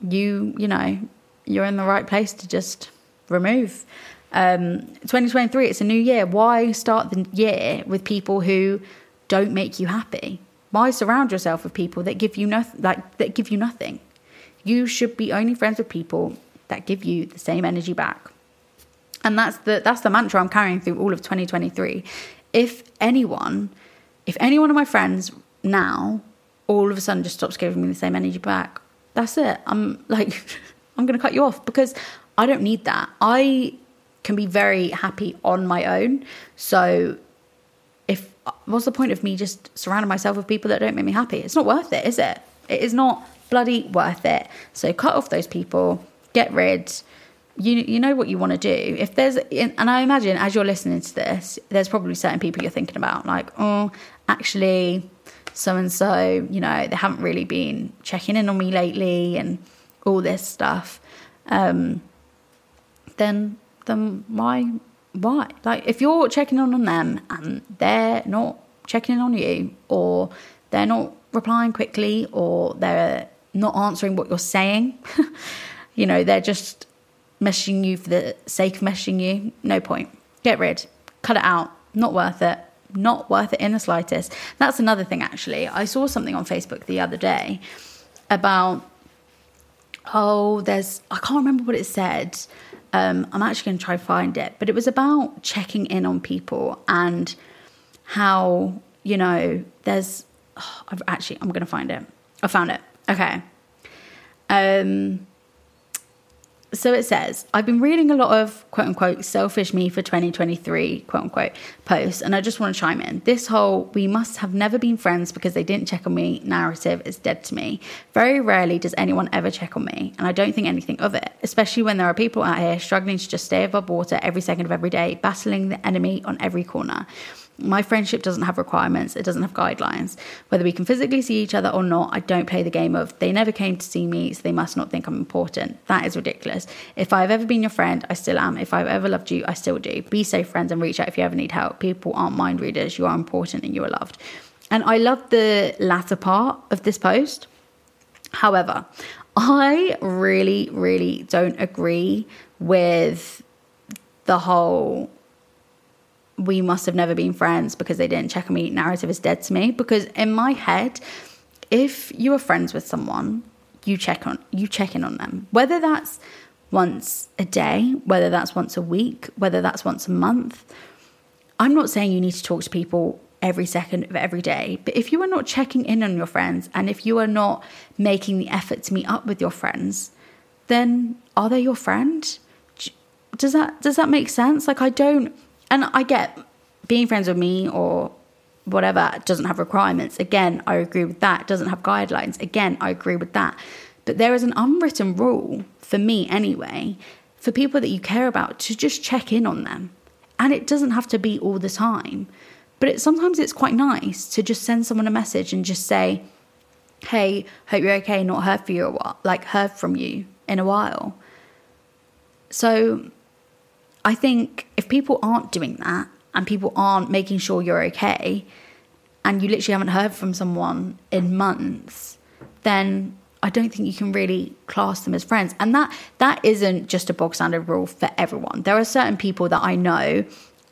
you, 0.09 0.55
you 0.57 0.67
know, 0.67 0.97
you're 1.45 1.65
in 1.65 1.77
the 1.77 1.83
right 1.83 2.07
place 2.07 2.33
to 2.33 2.47
just 2.47 2.89
remove. 3.29 3.85
Um, 4.31 4.81
2023, 5.07 5.67
it's 5.67 5.81
a 5.81 5.83
new 5.83 5.93
year. 5.93 6.25
Why 6.25 6.71
start 6.71 7.09
the 7.11 7.25
year 7.31 7.83
with 7.85 8.03
people 8.03 8.41
who 8.41 8.81
don't 9.27 9.51
make 9.53 9.79
you 9.79 9.87
happy? 9.87 10.39
Why 10.71 10.91
surround 10.91 11.31
yourself 11.31 11.63
with 11.63 11.73
people 11.73 12.03
that 12.03 12.17
give 12.17 12.35
you 12.35 12.47
nothing, 12.47 12.81
like 12.81 13.17
that 13.17 13.33
give 13.33 13.49
you 13.49 13.57
nothing? 13.57 13.99
You 14.63 14.87
should 14.87 15.15
be 15.15 15.31
only 15.31 15.55
friends 15.55 15.77
with 15.77 15.89
people 15.89 16.35
that 16.67 16.85
give 16.85 17.05
you 17.05 17.25
the 17.25 17.39
same 17.39 17.63
energy 17.63 17.93
back. 17.93 18.31
And 19.23 19.37
that's 19.39 19.57
the 19.59 19.81
that's 19.83 20.01
the 20.01 20.09
mantra 20.09 20.39
I'm 20.39 20.49
carrying 20.49 20.81
through 20.81 20.99
all 20.99 21.13
of 21.13 21.21
2023. 21.21 22.03
If 22.51 22.83
anyone 22.99 23.69
if 24.25 24.35
any 24.39 24.59
one 24.59 24.69
of 24.69 24.75
my 24.75 24.85
friends 24.85 25.31
now 25.63 26.21
all 26.67 26.91
of 26.91 26.97
a 26.97 27.01
sudden 27.01 27.23
just 27.23 27.35
stops 27.35 27.57
giving 27.57 27.81
me 27.81 27.87
the 27.87 27.95
same 27.95 28.15
energy 28.15 28.39
back, 28.39 28.81
that's 29.13 29.37
it. 29.37 29.59
I'm 29.67 30.03
like, 30.07 30.43
I'm 30.97 31.05
going 31.05 31.17
to 31.17 31.21
cut 31.21 31.33
you 31.33 31.43
off 31.43 31.63
because 31.65 31.93
I 32.37 32.45
don't 32.45 32.61
need 32.61 32.85
that. 32.85 33.09
I 33.21 33.75
can 34.23 34.35
be 34.35 34.45
very 34.45 34.89
happy 34.89 35.35
on 35.43 35.67
my 35.67 35.85
own. 35.85 36.25
So, 36.55 37.17
if 38.07 38.29
what's 38.65 38.85
the 38.85 38.91
point 38.91 39.11
of 39.11 39.23
me 39.23 39.35
just 39.35 39.75
surrounding 39.77 40.09
myself 40.09 40.37
with 40.37 40.47
people 40.47 40.69
that 40.69 40.79
don't 40.79 40.95
make 40.95 41.05
me 41.05 41.11
happy? 41.11 41.39
It's 41.39 41.55
not 41.55 41.65
worth 41.65 41.93
it, 41.93 42.05
is 42.05 42.19
it? 42.19 42.39
It 42.69 42.81
is 42.81 42.93
not 42.93 43.27
bloody 43.49 43.83
worth 43.83 44.25
it. 44.25 44.47
So, 44.73 44.93
cut 44.93 45.15
off 45.15 45.29
those 45.29 45.47
people, 45.47 46.05
get 46.33 46.51
rid 46.51 46.91
you 47.57 47.75
you 47.75 47.99
know 47.99 48.15
what 48.15 48.27
you 48.27 48.37
want 48.37 48.51
to 48.51 48.57
do. 48.57 48.95
If 48.97 49.15
there's 49.15 49.37
and 49.37 49.89
I 49.89 50.01
imagine 50.01 50.37
as 50.37 50.55
you're 50.55 50.65
listening 50.65 51.01
to 51.01 51.15
this, 51.15 51.59
there's 51.69 51.87
probably 51.87 52.15
certain 52.15 52.39
people 52.39 52.61
you're 52.61 52.71
thinking 52.71 52.97
about, 52.97 53.25
like, 53.25 53.49
oh, 53.57 53.91
actually, 54.27 55.09
so 55.53 55.77
and 55.77 55.91
so, 55.91 56.47
you 56.49 56.59
know, 56.59 56.87
they 56.87 56.95
haven't 56.95 57.21
really 57.21 57.45
been 57.45 57.93
checking 58.03 58.35
in 58.35 58.49
on 58.49 58.57
me 58.57 58.71
lately, 58.71 59.37
and 59.37 59.57
all 60.05 60.21
this 60.21 60.45
stuff. 60.45 60.99
Um, 61.47 62.01
then 63.17 63.57
then 63.85 64.25
why 64.27 64.71
why 65.13 65.49
like 65.63 65.83
if 65.85 66.01
you're 66.01 66.27
checking 66.27 66.57
in 66.57 66.73
on 66.73 66.85
them 66.85 67.21
and 67.29 67.61
they're 67.77 68.23
not 68.25 68.59
checking 68.87 69.15
in 69.15 69.21
on 69.21 69.33
you, 69.33 69.75
or 69.87 70.29
they're 70.71 70.85
not 70.85 71.13
replying 71.31 71.73
quickly, 71.73 72.27
or 72.31 72.73
they're 72.75 73.27
not 73.53 73.75
answering 73.75 74.15
what 74.15 74.29
you're 74.29 74.37
saying, 74.37 74.97
you 75.95 76.05
know, 76.05 76.23
they're 76.23 76.41
just 76.41 76.87
messaging 77.41 77.83
you 77.83 77.97
for 77.97 78.09
the 78.09 78.35
sake 78.45 78.75
of 78.77 78.81
messaging 78.81 79.19
you, 79.19 79.51
no 79.63 79.79
point. 79.79 80.09
Get 80.43 80.59
rid, 80.59 80.85
cut 81.21 81.37
it 81.37 81.43
out, 81.43 81.71
not 81.93 82.13
worth 82.13 82.41
it, 82.41 82.59
not 82.93 83.29
worth 83.29 83.53
it 83.53 83.59
in 83.59 83.73
the 83.73 83.79
slightest. 83.79 84.33
That's 84.57 84.79
another 84.79 85.03
thing, 85.03 85.21
actually. 85.21 85.67
I 85.67 85.85
saw 85.85 86.07
something 86.07 86.35
on 86.35 86.45
Facebook 86.45 86.85
the 86.85 86.99
other 86.99 87.17
day 87.17 87.59
about, 88.29 88.87
oh, 90.13 90.61
there's, 90.61 91.01
I 91.11 91.17
can't 91.17 91.37
remember 91.37 91.63
what 91.63 91.75
it 91.75 91.85
said. 91.85 92.37
Um, 92.95 93.27
I'm 93.33 93.41
actually 93.41 93.71
going 93.71 93.77
to 93.77 93.83
try 93.83 93.97
find 93.97 94.37
it, 94.37 94.55
but 94.57 94.69
it 94.69 94.75
was 94.75 94.87
about 94.87 95.43
checking 95.43 95.85
in 95.87 96.05
on 96.05 96.21
people 96.21 96.81
and 96.87 97.35
how, 98.05 98.81
you 99.03 99.17
know, 99.17 99.65
there's, 99.83 100.25
oh, 100.55 100.83
I've 100.87 101.01
actually, 101.09 101.37
I'm 101.41 101.49
going 101.49 101.59
to 101.59 101.65
find 101.65 101.91
it. 101.91 102.05
I 102.41 102.47
found 102.47 102.71
it. 102.71 102.79
Okay. 103.09 103.41
Um, 104.49 105.27
so 106.75 106.93
it 106.93 107.03
says, 107.03 107.45
I've 107.53 107.65
been 107.65 107.79
reading 107.79 108.11
a 108.11 108.15
lot 108.15 108.31
of 108.31 108.69
quote 108.71 108.87
unquote 108.87 109.25
selfish 109.25 109.73
me 109.73 109.89
for 109.89 110.01
2023 110.01 111.01
quote 111.01 111.23
unquote 111.23 111.51
posts, 111.85 112.21
and 112.21 112.35
I 112.35 112.41
just 112.41 112.59
want 112.59 112.75
to 112.75 112.79
chime 112.79 113.01
in. 113.01 113.21
This 113.25 113.47
whole 113.47 113.85
we 113.93 114.07
must 114.07 114.37
have 114.37 114.53
never 114.53 114.77
been 114.77 114.97
friends 114.97 115.31
because 115.31 115.53
they 115.53 115.63
didn't 115.63 115.87
check 115.87 116.05
on 116.05 116.13
me 116.13 116.41
narrative 116.43 117.01
is 117.05 117.17
dead 117.17 117.43
to 117.45 117.55
me. 117.55 117.79
Very 118.13 118.39
rarely 118.39 118.79
does 118.79 118.95
anyone 118.97 119.29
ever 119.33 119.49
check 119.51 119.75
on 119.75 119.85
me, 119.85 120.13
and 120.17 120.27
I 120.27 120.31
don't 120.31 120.53
think 120.53 120.67
anything 120.67 120.99
of 120.99 121.15
it, 121.15 121.31
especially 121.43 121.83
when 121.83 121.97
there 121.97 122.07
are 122.07 122.13
people 122.13 122.43
out 122.43 122.59
here 122.59 122.79
struggling 122.79 123.17
to 123.17 123.29
just 123.29 123.45
stay 123.45 123.63
above 123.63 123.89
water 123.89 124.19
every 124.21 124.41
second 124.41 124.65
of 124.65 124.71
every 124.71 124.89
day, 124.89 125.19
battling 125.21 125.69
the 125.69 125.85
enemy 125.85 126.23
on 126.25 126.37
every 126.39 126.63
corner. 126.63 127.07
My 127.57 127.81
friendship 127.81 128.21
doesn't 128.21 128.43
have 128.43 128.57
requirements, 128.57 129.15
it 129.15 129.23
doesn't 129.23 129.41
have 129.41 129.53
guidelines. 129.53 130.17
Whether 130.49 130.63
we 130.63 130.71
can 130.73 130.83
physically 130.83 131.21
see 131.21 131.41
each 131.41 131.53
other 131.53 131.69
or 131.69 131.83
not, 131.83 132.09
I 132.11 132.19
don't 132.19 132.47
play 132.47 132.63
the 132.63 132.69
game 132.69 132.95
of 132.95 133.17
they 133.19 133.31
never 133.31 133.51
came 133.51 133.77
to 133.77 133.85
see 133.85 134.05
me, 134.07 134.33
so 134.33 134.41
they 134.41 134.51
must 134.51 134.75
not 134.75 134.91
think 134.91 135.07
I'm 135.07 135.15
important. 135.15 135.85
That 135.87 136.05
is 136.05 136.15
ridiculous. 136.15 136.67
If 136.95 137.13
I've 137.13 137.31
ever 137.31 137.45
been 137.45 137.63
your 137.63 137.69
friend, 137.69 138.05
I 138.09 138.13
still 138.13 138.37
am. 138.37 138.57
If 138.57 138.73
I've 138.73 138.87
ever 138.87 139.07
loved 139.07 139.31
you, 139.31 139.45
I 139.47 139.53
still 139.53 139.79
do. 139.79 140.01
Be 140.03 140.23
safe, 140.23 140.49
friends, 140.49 140.71
and 140.71 140.81
reach 140.81 140.99
out 140.99 141.07
if 141.07 141.17
you 141.17 141.23
ever 141.23 141.35
need 141.35 141.51
help. 141.51 141.79
People 141.79 142.11
aren't 142.15 142.35
mind 142.35 142.59
readers, 142.59 142.97
you 142.97 143.05
are 143.05 143.15
important 143.15 143.63
and 143.63 143.73
you 143.73 143.83
are 143.85 143.89
loved. 143.89 144.17
And 144.71 144.83
I 144.83 144.97
love 144.97 145.29
the 145.29 145.75
latter 145.79 146.15
part 146.15 146.59
of 146.71 146.83
this 146.83 146.97
post. 146.97 147.47
However, 148.31 148.85
I 149.37 149.97
really, 150.01 150.69
really 150.71 151.23
don't 151.29 151.59
agree 151.59 152.25
with 152.59 153.43
the 154.25 154.39
whole 154.39 155.09
we 156.37 156.61
must 156.61 156.85
have 156.85 156.95
never 156.95 157.15
been 157.15 157.33
friends 157.33 157.75
because 157.75 157.97
they 157.97 158.07
didn't 158.07 158.31
check 158.31 158.49
on 158.49 158.55
me. 158.55 158.69
Narrative 158.69 159.09
is 159.09 159.19
dead 159.19 159.41
to 159.43 159.53
me. 159.53 159.71
Because 159.71 160.05
in 160.05 160.31
my 160.33 160.51
head 160.51 160.99
if 161.71 162.11
you 162.17 162.33
are 162.33 162.39
friends 162.39 162.73
with 162.73 162.85
someone 162.85 163.43
you 163.85 163.97
check 163.97 164.27
on 164.27 164.37
you 164.51 164.67
check 164.67 164.95
in 164.95 165.03
on 165.03 165.17
them. 165.17 165.47
Whether 165.51 165.79
that's 165.79 166.19
once 166.71 167.29
a 167.39 167.45
day 167.45 167.93
whether 168.05 168.29
that's 168.29 168.55
once 168.55 168.75
a 168.75 168.81
week 168.81 169.29
whether 169.37 169.61
that's 169.61 169.85
once 169.85 170.07
a 170.07 170.11
month. 170.11 170.65
I'm 171.59 171.73
not 171.73 171.89
saying 171.89 172.11
you 172.11 172.21
need 172.21 172.33
to 172.33 172.43
talk 172.43 172.63
to 172.63 172.69
people 172.69 173.21
every 173.41 173.65
second 173.65 174.05
of 174.05 174.15
every 174.15 174.41
day 174.41 174.79
but 174.85 174.95
if 174.95 175.11
you 175.11 175.21
are 175.21 175.27
not 175.27 175.45
checking 175.45 175.85
in 175.85 176.01
on 176.03 176.17
your 176.17 176.25
friends 176.25 176.69
and 176.73 176.89
if 176.89 177.05
you 177.05 177.19
are 177.19 177.27
not 177.27 177.63
making 177.97 178.39
the 178.39 178.49
effort 178.49 178.81
to 178.83 178.93
meet 178.93 179.07
up 179.07 179.25
with 179.25 179.39
your 179.39 179.51
friends 179.51 180.11
then 180.67 181.15
are 181.37 181.49
they 181.49 181.59
your 181.59 181.75
friend? 181.75 182.39
Does 183.37 183.53
that 183.53 183.81
does 183.81 183.97
that 183.97 184.09
make 184.09 184.29
sense? 184.29 184.67
Like 184.67 184.81
i 184.81 184.89
don't 184.89 185.33
and 185.69 185.85
I 185.93 186.03
get 186.03 186.37
being 186.87 187.07
friends 187.07 187.27
with 187.27 187.37
me 187.37 187.67
or 187.69 188.11
whatever 188.65 189.11
doesn't 189.25 189.45
have 189.45 189.59
requirements. 189.59 190.17
Again, 190.19 190.61
I 190.67 190.75
agree 190.75 191.05
with 191.05 191.19
that. 191.19 191.47
Doesn't 191.47 191.69
have 191.69 191.83
guidelines. 191.83 192.41
Again, 192.41 192.77
I 192.81 192.89
agree 192.89 193.15
with 193.15 193.33
that. 193.33 193.57
But 194.05 194.17
there 194.17 194.33
is 194.33 194.43
an 194.43 194.53
unwritten 194.55 195.15
rule, 195.15 195.65
for 195.79 195.97
me 195.97 196.27
anyway, 196.29 196.97
for 197.37 197.51
people 197.51 197.81
that 197.81 197.89
you 197.89 197.99
care 197.99 198.27
about 198.27 198.59
to 198.59 198.75
just 198.75 199.03
check 199.03 199.31
in 199.31 199.45
on 199.45 199.63
them. 199.63 199.91
And 200.39 200.51
it 200.53 200.67
doesn't 200.67 200.91
have 200.91 201.07
to 201.07 201.19
be 201.19 201.39
all 201.39 201.59
the 201.59 201.69
time. 201.69 202.27
But 202.79 202.89
it, 202.89 203.01
sometimes 203.01 203.39
it's 203.39 203.53
quite 203.53 203.73
nice 203.73 204.27
to 204.35 204.43
just 204.43 204.63
send 204.63 204.85
someone 204.85 205.07
a 205.07 205.11
message 205.11 205.53
and 205.53 205.63
just 205.63 205.87
say, 205.87 206.23
hey, 207.07 207.45
hope 207.67 207.83
you're 207.83 207.93
okay, 207.93 208.23
not 208.23 208.43
heard 208.43 208.65
from 208.65 208.75
you 208.75 208.97
like 209.23 209.45
heard 209.45 209.71
from 209.71 209.95
you 209.95 210.25
in 210.47 210.59
a 210.59 210.65
while. 210.65 211.15
So 212.49 213.09
I 214.05 214.13
think 214.13 214.67
if 214.77 214.87
people 214.87 215.19
aren't 215.23 215.51
doing 215.51 215.77
that 215.77 216.07
and 216.35 216.45
people 216.45 216.71
aren't 216.75 217.09
making 217.09 217.39
sure 217.39 217.61
you're 217.61 217.83
okay 217.85 218.45
and 219.25 219.41
you 219.41 219.49
literally 219.49 219.73
haven't 219.73 219.87
heard 219.87 220.13
from 220.13 220.33
someone 220.35 220.99
in 221.11 221.35
months, 221.35 222.19
then 222.61 223.17
I 223.41 223.49
don't 223.49 223.69
think 223.73 223.87
you 223.87 223.93
can 223.93 224.11
really 224.11 224.53
class 224.67 225.03
them 225.05 225.15
as 225.15 225.23
friends. 225.23 225.55
And 225.59 225.73
that 225.73 225.91
that 226.19 226.39
isn't 226.45 226.87
just 226.87 227.09
a 227.09 227.13
bog 227.13 227.33
standard 227.33 227.67
rule 227.67 227.87
for 227.87 228.09
everyone. 228.17 228.61
There 228.61 228.77
are 228.77 228.85
certain 228.85 229.17
people 229.17 229.49
that 229.49 229.63
I 229.63 229.75
know 229.75 230.23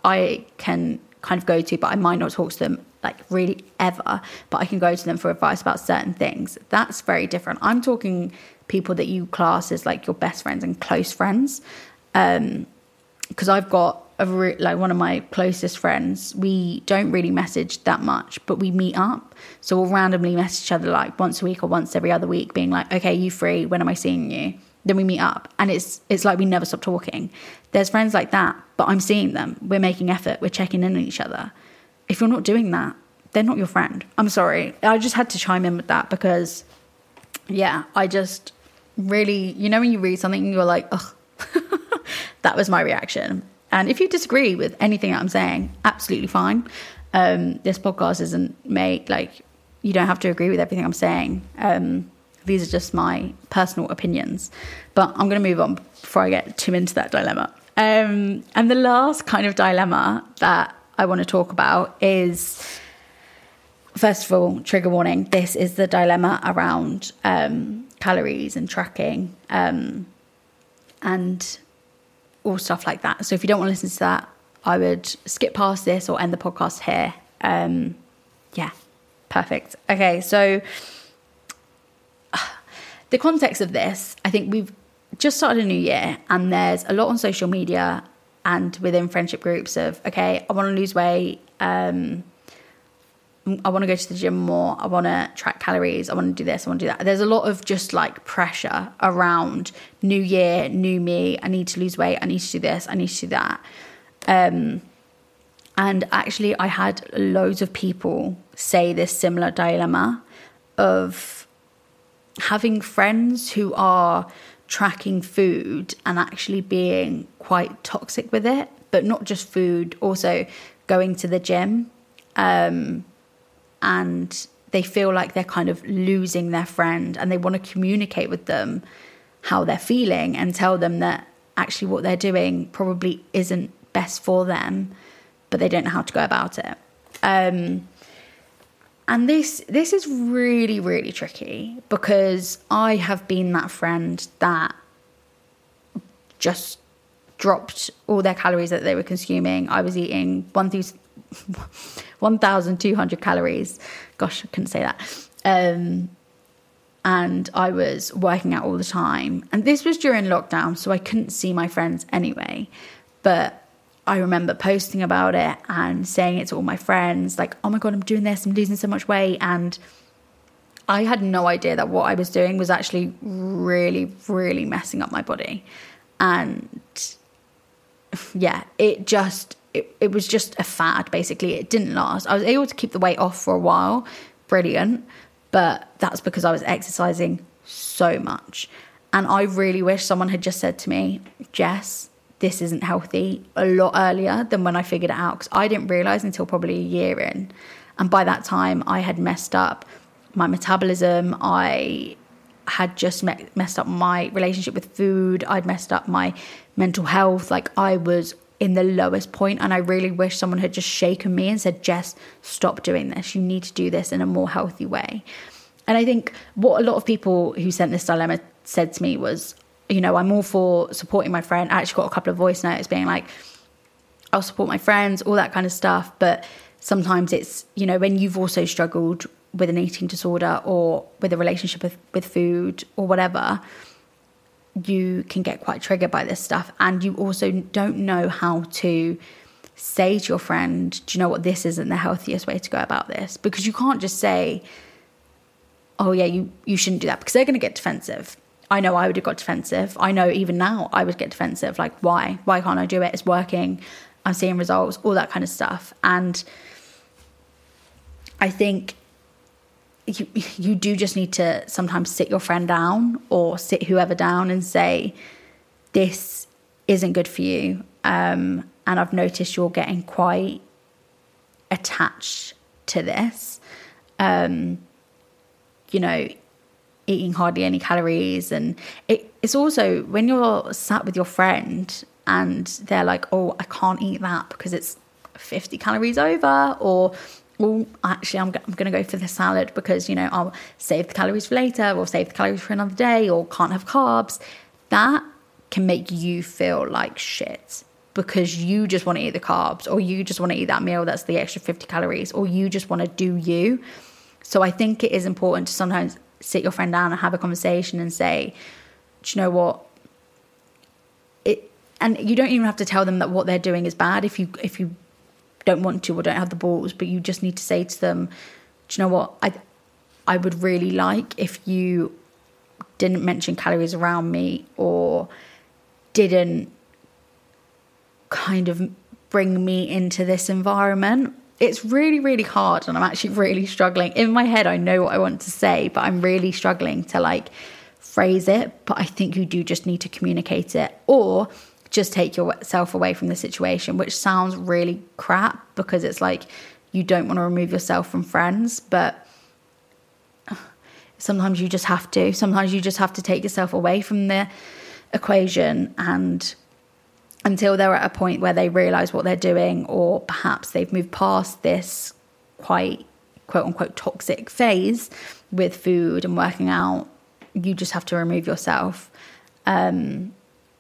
I 0.03 0.45
can 0.57 0.99
kind 1.21 1.39
of 1.39 1.47
go 1.47 1.61
to, 1.61 1.77
but 1.77 1.91
I 1.91 1.95
might 1.95 2.19
not 2.19 2.31
talk 2.31 2.51
to 2.51 2.59
them 2.59 2.85
like 3.03 3.17
really 3.31 3.65
ever, 3.79 4.21
but 4.51 4.57
I 4.59 4.65
can 4.65 4.77
go 4.77 4.95
to 4.95 5.05
them 5.05 5.17
for 5.17 5.31
advice 5.31 5.61
about 5.61 5.79
certain 5.79 6.13
things. 6.13 6.57
That's 6.69 7.01
very 7.01 7.25
different. 7.25 7.59
I'm 7.63 7.81
talking 7.81 8.31
people 8.67 8.93
that 8.95 9.07
you 9.07 9.25
class 9.27 9.71
as 9.71 9.85
like 9.85 10.05
your 10.05 10.13
best 10.13 10.43
friends 10.43 10.63
and 10.63 10.79
close 10.79 11.11
friends. 11.11 11.61
Um, 12.15 12.67
because 13.33 13.49
I've 13.49 13.69
got 13.69 14.03
a 14.19 14.25
re- 14.25 14.55
like 14.57 14.77
one 14.77 14.91
of 14.91 14.97
my 14.97 15.19
closest 15.31 15.79
friends. 15.79 16.35
We 16.35 16.81
don't 16.81 17.11
really 17.11 17.31
message 17.31 17.83
that 17.83 18.01
much, 18.01 18.39
but 18.45 18.59
we 18.59 18.71
meet 18.71 18.95
up. 18.95 19.35
So 19.61 19.81
we'll 19.81 19.91
randomly 19.91 20.35
message 20.35 20.67
each 20.67 20.71
other 20.71 20.89
like 20.89 21.17
once 21.19 21.41
a 21.41 21.45
week 21.45 21.63
or 21.63 21.67
once 21.67 21.95
every 21.95 22.11
other 22.11 22.27
week, 22.27 22.53
being 22.53 22.69
like, 22.69 22.91
"Okay, 22.93 23.13
you 23.13 23.31
free? 23.31 23.65
When 23.65 23.81
am 23.81 23.89
I 23.89 23.95
seeing 23.95 24.31
you?" 24.31 24.53
Then 24.85 24.97
we 24.97 25.03
meet 25.03 25.19
up, 25.19 25.51
and 25.57 25.71
it's 25.71 26.01
it's 26.09 26.25
like 26.25 26.37
we 26.37 26.45
never 26.45 26.65
stop 26.65 26.81
talking. 26.81 27.29
There's 27.71 27.89
friends 27.89 28.13
like 28.13 28.31
that, 28.31 28.55
but 28.77 28.87
I'm 28.87 28.99
seeing 28.99 29.33
them. 29.33 29.57
We're 29.61 29.79
making 29.79 30.09
effort. 30.09 30.41
We're 30.41 30.49
checking 30.49 30.83
in 30.83 30.95
on 30.95 31.01
each 31.01 31.19
other. 31.19 31.51
If 32.07 32.19
you're 32.19 32.29
not 32.29 32.43
doing 32.43 32.71
that, 32.71 32.95
they're 33.31 33.43
not 33.43 33.57
your 33.57 33.67
friend. 33.67 34.05
I'm 34.17 34.29
sorry. 34.29 34.75
I 34.83 34.97
just 34.99 35.15
had 35.15 35.29
to 35.31 35.39
chime 35.39 35.65
in 35.65 35.77
with 35.77 35.87
that 35.87 36.09
because, 36.09 36.63
yeah, 37.47 37.83
I 37.95 38.07
just 38.07 38.51
really, 38.97 39.53
you 39.53 39.69
know, 39.69 39.79
when 39.79 39.91
you 39.91 39.99
read 39.99 40.19
something 40.19 40.53
you're 40.53 40.65
like, 40.65 40.87
ugh, 40.91 41.15
that 42.43 42.55
was 42.55 42.69
my 42.69 42.81
reaction. 42.81 43.41
And 43.71 43.89
if 43.89 43.99
you 43.99 44.07
disagree 44.07 44.55
with 44.55 44.75
anything 44.79 45.13
I'm 45.13 45.29
saying, 45.29 45.71
absolutely 45.83 46.27
fine. 46.27 46.67
Um, 47.13 47.55
this 47.59 47.79
podcast 47.79 48.21
isn't 48.21 48.55
made 48.65 49.09
like 49.09 49.41
you 49.81 49.93
don't 49.93 50.07
have 50.07 50.19
to 50.19 50.29
agree 50.29 50.49
with 50.49 50.59
everything 50.59 50.85
I'm 50.85 50.93
saying. 50.93 51.41
Um, 51.57 52.09
these 52.45 52.67
are 52.67 52.71
just 52.71 52.93
my 52.93 53.33
personal 53.49 53.89
opinions. 53.89 54.51
But 54.93 55.09
I'm 55.09 55.29
going 55.29 55.41
to 55.41 55.49
move 55.49 55.59
on 55.59 55.75
before 56.01 56.23
I 56.23 56.29
get 56.29 56.57
too 56.57 56.73
into 56.73 56.93
that 56.95 57.11
dilemma. 57.11 57.53
Um, 57.75 58.43
and 58.55 58.69
the 58.69 58.75
last 58.75 59.25
kind 59.25 59.45
of 59.47 59.55
dilemma 59.55 60.25
that 60.39 60.75
I 60.97 61.05
want 61.05 61.19
to 61.19 61.25
talk 61.25 61.51
about 61.51 61.97
is 62.01 62.79
first 63.95 64.25
of 64.25 64.31
all, 64.31 64.59
trigger 64.61 64.89
warning 64.89 65.25
this 65.25 65.55
is 65.55 65.75
the 65.75 65.87
dilemma 65.87 66.39
around 66.43 67.11
um, 67.23 67.87
calories 67.99 68.55
and 68.55 68.69
tracking 68.69 69.35
um, 69.49 70.05
and 71.01 71.59
all 72.43 72.57
stuff 72.57 72.85
like 72.85 73.01
that. 73.01 73.25
So 73.25 73.35
if 73.35 73.43
you 73.43 73.47
don't 73.47 73.59
want 73.59 73.69
to 73.69 73.71
listen 73.71 73.89
to 73.89 73.99
that, 73.99 74.29
I 74.65 74.77
would 74.77 75.05
skip 75.25 75.53
past 75.53 75.85
this 75.85 76.09
or 76.09 76.21
end 76.21 76.33
the 76.33 76.37
podcast 76.37 76.81
here. 76.81 77.13
Um, 77.41 77.95
yeah, 78.53 78.71
perfect. 79.29 79.75
Okay, 79.89 80.21
so 80.21 80.61
the 83.09 83.17
context 83.17 83.61
of 83.61 83.73
this, 83.73 84.15
I 84.23 84.29
think 84.29 84.51
we've 84.51 84.71
just 85.17 85.37
started 85.37 85.63
a 85.63 85.67
new 85.67 85.73
year 85.73 86.17
and 86.29 86.51
there's 86.51 86.85
a 86.85 86.93
lot 86.93 87.07
on 87.07 87.17
social 87.17 87.47
media 87.47 88.03
and 88.45 88.75
within 88.77 89.07
friendship 89.07 89.41
groups 89.41 89.77
of, 89.77 90.01
okay, 90.05 90.45
I 90.49 90.53
want 90.53 90.67
to 90.67 90.79
lose 90.79 90.93
weight. 90.93 91.39
Um, 91.59 92.23
I 93.45 93.69
want 93.69 93.83
to 93.83 93.87
go 93.87 93.95
to 93.95 94.09
the 94.09 94.15
gym 94.15 94.37
more. 94.37 94.77
I 94.79 94.87
want 94.87 95.05
to 95.05 95.29
track 95.35 95.59
calories. 95.59 96.09
I 96.09 96.13
want 96.13 96.27
to 96.27 96.33
do 96.33 96.45
this. 96.45 96.65
I 96.65 96.69
want 96.69 96.79
to 96.79 96.85
do 96.85 96.87
that. 96.87 97.03
There's 97.03 97.19
a 97.19 97.25
lot 97.25 97.49
of 97.49 97.65
just 97.65 97.91
like 97.91 98.23
pressure 98.23 98.93
around 99.01 99.73
new 100.01 100.21
year, 100.21 100.69
new 100.69 101.01
me. 101.01 101.37
I 101.43 101.49
need 101.49 101.67
to 101.69 101.81
lose 101.81 101.97
weight. 101.97 102.19
I 102.21 102.25
need 102.25 102.39
to 102.39 102.51
do 102.53 102.59
this. 102.59 102.87
I 102.89 102.95
need 102.95 103.09
to 103.09 103.21
do 103.21 103.27
that. 103.27 103.59
Um, 104.27 104.81
and 105.77 106.07
actually, 106.11 106.57
I 106.57 106.67
had 106.67 107.09
loads 107.17 107.61
of 107.61 107.73
people 107.73 108.37
say 108.55 108.93
this 108.93 109.17
similar 109.17 109.51
dilemma 109.51 110.23
of 110.77 111.45
having 112.39 112.79
friends 112.79 113.51
who 113.51 113.73
are 113.73 114.31
tracking 114.67 115.21
food 115.21 115.95
and 116.05 116.17
actually 116.17 116.61
being 116.61 117.27
quite 117.39 117.83
toxic 117.83 118.31
with 118.31 118.45
it, 118.45 118.69
but 118.91 119.03
not 119.03 119.25
just 119.25 119.49
food, 119.49 119.97
also 119.99 120.45
going 120.87 121.15
to 121.15 121.27
the 121.27 121.39
gym. 121.39 121.91
Um, 122.35 123.03
and 123.83 124.47
they 124.71 124.81
feel 124.81 125.13
like 125.13 125.33
they're 125.33 125.43
kind 125.43 125.69
of 125.69 125.85
losing 125.85 126.49
their 126.49 126.65
friend 126.65 127.15
and 127.17 127.31
they 127.31 127.37
want 127.37 127.53
to 127.53 127.71
communicate 127.71 128.29
with 128.29 128.45
them 128.47 128.81
how 129.41 129.63
they're 129.63 129.77
feeling 129.77 130.35
and 130.35 130.55
tell 130.55 130.77
them 130.79 130.99
that 130.99 131.27
actually 131.57 131.87
what 131.87 132.01
they're 132.01 132.17
doing 132.17 132.67
probably 132.69 133.23
isn't 133.33 133.71
best 133.93 134.23
for 134.23 134.45
them, 134.45 134.91
but 135.51 135.59
they 135.59 135.69
don't 135.69 135.83
know 135.83 135.91
how 135.91 136.01
to 136.01 136.13
go 136.13 136.23
about 136.23 136.57
it. 136.57 136.75
Um, 137.21 137.87
and 139.07 139.29
this 139.29 139.63
this 139.67 139.91
is 139.91 140.07
really 140.07 140.79
really 140.79 141.11
tricky 141.11 141.77
because 141.89 142.57
I 142.71 142.95
have 142.95 143.27
been 143.27 143.51
that 143.51 143.69
friend 143.69 144.25
that 144.39 144.73
just 146.39 146.79
dropped 147.37 147.91
all 148.07 148.21
their 148.21 148.33
calories 148.33 148.69
that 148.69 148.83
they 148.83 148.95
were 148.95 149.03
consuming. 149.03 149.67
I 149.69 149.81
was 149.81 149.97
eating 149.97 150.49
one 150.53 150.69
1,200 152.19 153.21
calories. 153.21 153.79
Gosh, 154.17 154.43
I 154.43 154.47
couldn't 154.47 154.67
say 154.67 154.79
that. 154.79 155.27
Um, 155.45 156.09
and 157.05 157.49
I 157.53 157.71
was 157.71 158.13
working 158.13 158.53
out 158.53 158.63
all 158.63 158.77
the 158.77 158.83
time. 158.83 159.47
And 159.51 159.65
this 159.65 159.83
was 159.83 159.97
during 159.97 160.25
lockdown, 160.25 160.77
so 160.77 160.91
I 160.91 160.97
couldn't 160.97 161.31
see 161.31 161.51
my 161.53 161.67
friends 161.67 162.05
anyway. 162.13 162.69
But 163.23 163.63
I 164.07 164.17
remember 164.17 164.53
posting 164.53 165.01
about 165.01 165.35
it 165.35 165.57
and 165.67 166.07
saying 166.07 166.37
it 166.37 166.47
to 166.49 166.55
all 166.55 166.61
my 166.61 166.77
friends, 166.77 167.37
like, 167.37 167.55
oh 167.63 167.69
my 167.69 167.77
God, 167.77 167.93
I'm 167.93 168.01
doing 168.01 168.23
this, 168.23 168.45
I'm 168.45 168.53
losing 168.53 168.75
so 168.75 168.87
much 168.87 169.07
weight. 169.07 169.37
And 169.41 169.77
I 170.87 171.03
had 171.03 171.21
no 171.21 171.47
idea 171.47 171.75
that 171.75 171.89
what 171.89 172.03
I 172.03 172.13
was 172.13 172.29
doing 172.29 172.57
was 172.57 172.69
actually 172.69 173.13
really, 173.21 174.13
really 174.27 174.65
messing 174.65 175.01
up 175.01 175.11
my 175.11 175.21
body. 175.21 175.65
And 176.19 176.81
yeah, 178.33 178.63
it 178.77 179.05
just 179.07 179.57
it, 179.73 179.95
it 179.99 180.11
was 180.11 180.27
just 180.27 180.55
a 180.59 180.63
fad 180.63 181.09
basically. 181.11 181.55
It 181.55 181.69
didn't 181.69 181.93
last. 181.93 182.27
I 182.27 182.33
was 182.33 182.43
able 182.43 182.67
to 182.67 182.75
keep 182.75 182.91
the 182.91 182.99
weight 182.99 183.17
off 183.17 183.41
for 183.41 183.55
a 183.55 183.59
while, 183.59 184.05
brilliant, 184.47 185.05
but 185.51 185.87
that's 185.99 186.21
because 186.21 186.45
I 186.45 186.51
was 186.51 186.63
exercising 186.63 187.45
so 187.65 188.19
much. 188.19 188.69
And 189.11 189.27
I 189.27 189.43
really 189.43 189.81
wish 189.81 190.03
someone 190.03 190.29
had 190.29 190.41
just 190.41 190.59
said 190.59 190.79
to 190.79 190.89
me, 190.89 191.21
Jess, 191.51 192.09
this 192.39 192.61
isn't 192.61 192.83
healthy 192.83 193.45
a 193.55 193.65
lot 193.65 193.93
earlier 193.95 194.43
than 194.49 194.63
when 194.63 194.75
I 194.75 194.81
figured 194.81 195.11
it 195.11 195.17
out 195.17 195.39
because 195.39 195.49
I 195.51 195.67
didn't 195.67 195.87
realize 195.87 196.23
until 196.23 196.45
probably 196.45 196.75
a 196.75 196.81
year 196.81 197.19
in. 197.19 197.51
And 197.99 198.09
by 198.09 198.23
that 198.23 198.43
time, 198.43 198.83
I 198.87 198.99
had 198.99 199.19
messed 199.19 199.53
up 199.55 199.85
my 200.33 200.47
metabolism. 200.47 201.37
I 201.39 202.17
had 202.67 202.95
just 202.97 203.23
me- 203.23 203.45
messed 203.55 203.77
up 203.77 203.87
my 203.87 204.29
relationship 204.33 204.73
with 204.73 204.93
food. 204.95 205.43
I'd 205.45 205.65
messed 205.65 205.93
up 205.93 206.07
my 206.07 206.33
mental 206.75 207.05
health. 207.05 207.51
Like 207.51 207.71
I 207.77 207.97
was 207.97 208.35
in 208.59 208.73
the 208.73 208.83
lowest 208.83 209.31
point 209.31 209.59
and 209.61 209.73
I 209.73 209.77
really 209.77 210.11
wish 210.11 210.37
someone 210.37 210.59
had 210.59 210.73
just 210.73 210.87
shaken 210.87 211.35
me 211.35 211.49
and 211.49 211.59
said, 211.59 211.83
Jess, 211.83 212.15
stop 212.41 212.83
doing 212.83 213.09
this. 213.09 213.35
You 213.35 213.41
need 213.41 213.63
to 213.63 213.73
do 213.73 213.89
this 213.89 214.11
in 214.11 214.21
a 214.21 214.25
more 214.25 214.49
healthy 214.49 214.85
way. 214.85 215.23
And 215.87 215.97
I 215.97 216.05
think 216.05 216.33
what 216.55 216.81
a 216.81 216.83
lot 216.83 216.95
of 216.95 217.05
people 217.05 217.53
who 217.53 217.71
sent 217.71 217.91
this 217.91 218.05
dilemma 218.05 218.39
said 218.63 218.93
to 218.93 219.03
me 219.03 219.17
was, 219.17 219.55
you 219.89 219.99
know, 219.99 220.15
I'm 220.15 220.31
all 220.31 220.43
for 220.43 220.93
supporting 220.93 221.31
my 221.31 221.41
friend. 221.41 221.69
I 221.71 221.81
actually 221.81 222.03
got 222.03 222.11
a 222.11 222.13
couple 222.13 222.31
of 222.31 222.37
voice 222.37 222.63
notes 222.63 222.87
being 222.87 223.05
like, 223.05 223.25
I'll 224.31 224.41
support 224.41 224.69
my 224.69 224.77
friends, 224.77 225.21
all 225.21 225.35
that 225.35 225.51
kind 225.51 225.65
of 225.65 225.71
stuff. 225.71 226.11
But 226.19 226.45
sometimes 226.79 227.33
it's, 227.33 227.65
you 227.75 227.85
know, 227.85 227.97
when 227.97 228.17
you've 228.17 228.37
also 228.37 228.65
struggled 228.65 229.25
with 229.53 229.69
an 229.69 229.77
eating 229.77 230.07
disorder 230.07 230.61
or 230.63 231.05
with 231.19 231.33
a 231.33 231.37
relationship 231.37 231.83
with, 231.83 231.97
with 232.13 232.25
food 232.25 232.85
or 232.95 233.05
whatever, 233.07 233.59
you 234.81 235.23
can 235.29 235.43
get 235.43 235.61
quite 235.61 235.81
triggered 235.81 236.11
by 236.11 236.23
this 236.23 236.39
stuff. 236.39 236.71
And 236.79 237.03
you 237.03 237.13
also 237.15 237.51
don't 237.51 237.97
know 237.97 238.29
how 238.29 238.63
to 238.71 239.17
say 239.75 240.19
to 240.19 240.27
your 240.29 240.39
friend, 240.39 241.05
do 241.05 241.17
you 241.17 241.23
know 241.23 241.29
what, 241.29 241.43
this 241.43 241.65
isn't 241.65 241.89
the 241.89 241.97
healthiest 241.97 242.47
way 242.47 242.57
to 242.57 242.69
go 242.69 242.79
about 242.79 243.07
this? 243.07 243.37
Because 243.37 243.65
you 243.67 243.73
can't 243.73 244.01
just 244.01 244.17
say, 244.19 244.63
oh, 245.99 246.11
yeah, 246.11 246.25
you, 246.25 246.51
you 246.65 246.77
shouldn't 246.77 247.01
do 247.01 247.07
that 247.07 247.19
because 247.19 247.33
they're 247.33 247.45
going 247.45 247.53
to 247.53 247.59
get 247.59 247.75
defensive. 247.75 248.37
I 248.71 248.79
know 248.79 248.95
I 248.95 249.07
would 249.07 249.15
have 249.15 249.25
got 249.25 249.37
defensive. 249.37 249.95
I 249.99 250.11
know 250.11 250.29
even 250.29 250.57
now 250.57 250.89
I 250.91 251.03
would 251.03 251.17
get 251.17 251.29
defensive. 251.29 251.77
Like, 251.77 251.93
why? 251.99 252.39
Why 252.45 252.61
can't 252.61 252.79
I 252.79 252.85
do 252.85 253.01
it? 253.03 253.13
It's 253.13 253.25
working. 253.25 253.81
I'm 254.25 254.33
seeing 254.33 254.57
results, 254.57 254.97
all 255.03 255.13
that 255.13 255.29
kind 255.29 255.43
of 255.43 255.49
stuff. 255.49 255.93
And 256.03 256.43
I 258.39 258.49
think 258.49 258.95
you 260.05 260.27
you 260.57 260.75
do 260.75 260.95
just 260.95 261.15
need 261.15 261.33
to 261.33 261.67
sometimes 261.67 262.11
sit 262.11 262.29
your 262.29 262.39
friend 262.39 262.67
down 262.67 263.21
or 263.29 263.57
sit 263.57 263.83
whoever 263.83 264.15
down 264.15 264.51
and 264.51 264.63
say 264.63 265.13
this 265.93 266.47
isn't 266.87 267.13
good 267.13 267.27
for 267.27 267.41
you. 267.41 267.83
Um, 268.03 268.69
and 268.85 268.99
i've 268.99 269.13
noticed 269.13 269.55
you're 269.55 269.69
getting 269.69 270.03
quite 270.03 270.59
attached 271.71 272.53
to 272.87 273.01
this. 273.01 273.61
Um, 274.19 274.79
you 275.93 275.99
know 275.99 276.27
eating 277.07 277.33
hardly 277.33 277.63
any 277.63 277.79
calories 277.79 278.51
and 278.51 278.79
it, 279.07 279.33
it's 279.41 279.55
also 279.55 280.03
when 280.03 280.27
you're 280.27 280.73
sat 280.73 281.05
with 281.05 281.15
your 281.15 281.25
friend 281.25 282.03
and 282.27 282.67
they're 282.85 283.03
like 283.03 283.25
oh 283.33 283.55
i 283.59 283.63
can't 283.65 284.01
eat 284.01 284.21
that 284.21 284.47
because 284.49 284.73
it's 284.73 284.97
50 285.37 285.77
calories 285.77 286.17
over 286.17 286.77
or 286.79 287.13
well, 287.63 287.85
actually, 288.03 288.41
I'm, 288.41 288.47
I'm 288.47 288.73
going 288.73 288.91
to 288.91 288.97
go 288.97 289.03
for 289.03 289.15
the 289.15 289.27
salad 289.27 289.71
because, 289.73 290.09
you 290.09 290.15
know, 290.15 290.27
I'll 290.33 290.53
save 290.79 291.07
the 291.07 291.13
calories 291.13 291.45
for 291.45 291.55
later 291.55 291.91
or 291.91 292.05
save 292.05 292.27
the 292.27 292.33
calories 292.33 292.59
for 292.59 292.73
another 292.73 292.93
day 292.93 293.29
or 293.29 293.45
can't 293.47 293.71
have 293.71 293.85
carbs. 293.85 294.37
That 294.89 295.23
can 295.71 295.85
make 295.85 296.11
you 296.11 296.43
feel 296.43 296.85
like 296.89 297.17
shit. 297.17 297.85
because 298.15 298.63
you 298.63 298.85
just 298.85 299.05
want 299.05 299.17
to 299.17 299.23
eat 299.23 299.31
the 299.31 299.39
carbs 299.39 299.91
or 299.91 299.99
you 299.99 300.25
just 300.25 300.39
want 300.41 300.51
to 300.51 300.57
eat 300.57 300.65
that 300.65 300.83
meal 300.83 301.03
that's 301.03 301.23
the 301.23 301.37
extra 301.37 301.59
50 301.59 301.87
calories 301.87 302.31
or 302.33 302.45
you 302.45 302.67
just 302.67 302.89
want 302.89 303.01
to 303.01 303.07
do 303.07 303.37
you. 303.37 303.81
So 304.43 304.61
I 304.61 304.69
think 304.69 305.03
it 305.03 305.13
is 305.13 305.25
important 305.25 305.67
to 305.69 305.73
sometimes 305.73 306.19
sit 306.41 306.63
your 306.63 306.73
friend 306.73 306.91
down 306.91 307.11
and 307.13 307.21
have 307.21 307.33
a 307.33 307.37
conversation 307.37 307.99
and 308.01 308.11
say, 308.11 308.53
do 309.23 309.39
you 309.39 309.41
know 309.41 309.49
what? 309.49 309.85
It 311.45 311.71
and 312.01 312.19
you 312.19 312.35
don't 312.35 312.49
even 312.49 312.65
have 312.65 312.75
to 312.75 312.85
tell 312.85 313.05
them 313.05 313.19
that 313.19 313.29
what 313.29 313.47
they're 313.47 313.57
doing 313.57 313.85
is 313.85 313.95
bad 313.95 314.25
if 314.25 314.37
you 314.37 314.49
if 314.61 314.81
you 314.81 314.93
don't 315.65 315.83
want 315.83 316.03
to 316.03 316.17
or 316.17 316.23
don't 316.23 316.35
have 316.35 316.49
the 316.49 316.55
balls, 316.55 316.93
but 316.93 317.07
you 317.07 317.19
just 317.19 317.43
need 317.43 317.55
to 317.57 317.63
say 317.63 317.83
to 317.83 318.01
them, 318.01 318.29
do 318.87 319.01
you 319.01 319.03
know 319.03 319.13
what? 319.13 319.33
I 319.41 319.53
I 320.27 320.37
would 320.37 320.63
really 320.63 320.91
like 320.91 321.33
if 321.37 321.59
you 321.67 322.17
didn't 322.97 323.23
mention 323.23 323.55
calories 323.55 323.93
around 323.93 324.31
me 324.31 324.65
or 324.77 325.27
didn't 326.13 326.71
kind 328.29 328.69
of 328.69 328.89
bring 329.29 329.65
me 329.65 329.89
into 329.89 330.23
this 330.23 330.49
environment. 330.49 331.33
It's 331.59 331.83
really, 331.83 332.19
really 332.19 332.43
hard, 332.43 332.87
and 332.87 332.97
I'm 332.97 333.03
actually 333.03 333.31
really 333.31 333.65
struggling. 333.65 334.11
In 334.13 334.31
my 334.31 334.43
head, 334.43 334.67
I 334.67 334.77
know 334.77 335.03
what 335.03 335.13
I 335.13 335.17
want 335.17 335.41
to 335.41 335.51
say, 335.51 335.89
but 335.89 336.01
I'm 336.01 336.21
really 336.21 336.51
struggling 336.51 337.03
to 337.05 337.19
like 337.19 337.49
phrase 337.99 338.47
it. 338.47 338.71
But 338.85 338.99
I 338.99 339.03
think 339.05 339.35
you 339.35 339.45
do 339.45 339.63
just 339.63 339.85
need 339.85 340.01
to 340.01 340.09
communicate 340.09 340.75
it 340.75 340.97
or 341.07 341.47
just 341.93 342.11
take 342.11 342.35
yourself 342.35 342.95
away 342.95 343.13
from 343.13 343.27
the 343.27 343.35
situation, 343.35 343.97
which 343.97 344.17
sounds 344.17 344.55
really 344.55 345.01
crap 345.15 345.63
because 345.75 346.03
it's 346.03 346.19
like 346.19 346.43
you 346.91 347.03
don't 347.03 347.27
want 347.27 347.37
to 347.37 347.43
remove 347.43 347.71
yourself 347.71 348.09
from 348.09 348.23
friends, 348.23 348.79
but 348.79 349.25
sometimes 351.19 351.61
you 351.61 351.69
just 351.69 351.85
have 351.85 352.09
to. 352.11 352.33
Sometimes 352.33 352.73
you 352.73 352.81
just 352.81 352.97
have 352.97 353.13
to 353.13 353.21
take 353.21 353.43
yourself 353.43 353.73
away 353.73 354.01
from 354.01 354.27
the 354.27 354.49
equation 355.13 355.93
and 355.99 356.55
until 357.45 357.77
they're 357.77 357.93
at 357.93 358.05
a 358.05 358.09
point 358.09 358.41
where 358.41 358.53
they 358.53 358.69
realize 358.69 359.13
what 359.13 359.23
they're 359.23 359.35
doing, 359.35 359.85
or 359.85 360.21
perhaps 360.21 360.71
they've 360.71 360.91
moved 360.91 361.11
past 361.11 361.61
this 361.61 362.13
quite 362.57 363.05
quote 363.47 363.65
unquote 363.65 363.95
toxic 363.95 364.49
phase 364.49 365.11
with 365.51 365.75
food 365.75 366.25
and 366.25 366.35
working 366.35 366.69
out, 366.69 367.07
you 367.53 367.75
just 367.75 367.91
have 367.91 368.05
to 368.05 368.15
remove 368.15 368.47
yourself. 368.47 369.11
Um, 369.65 370.33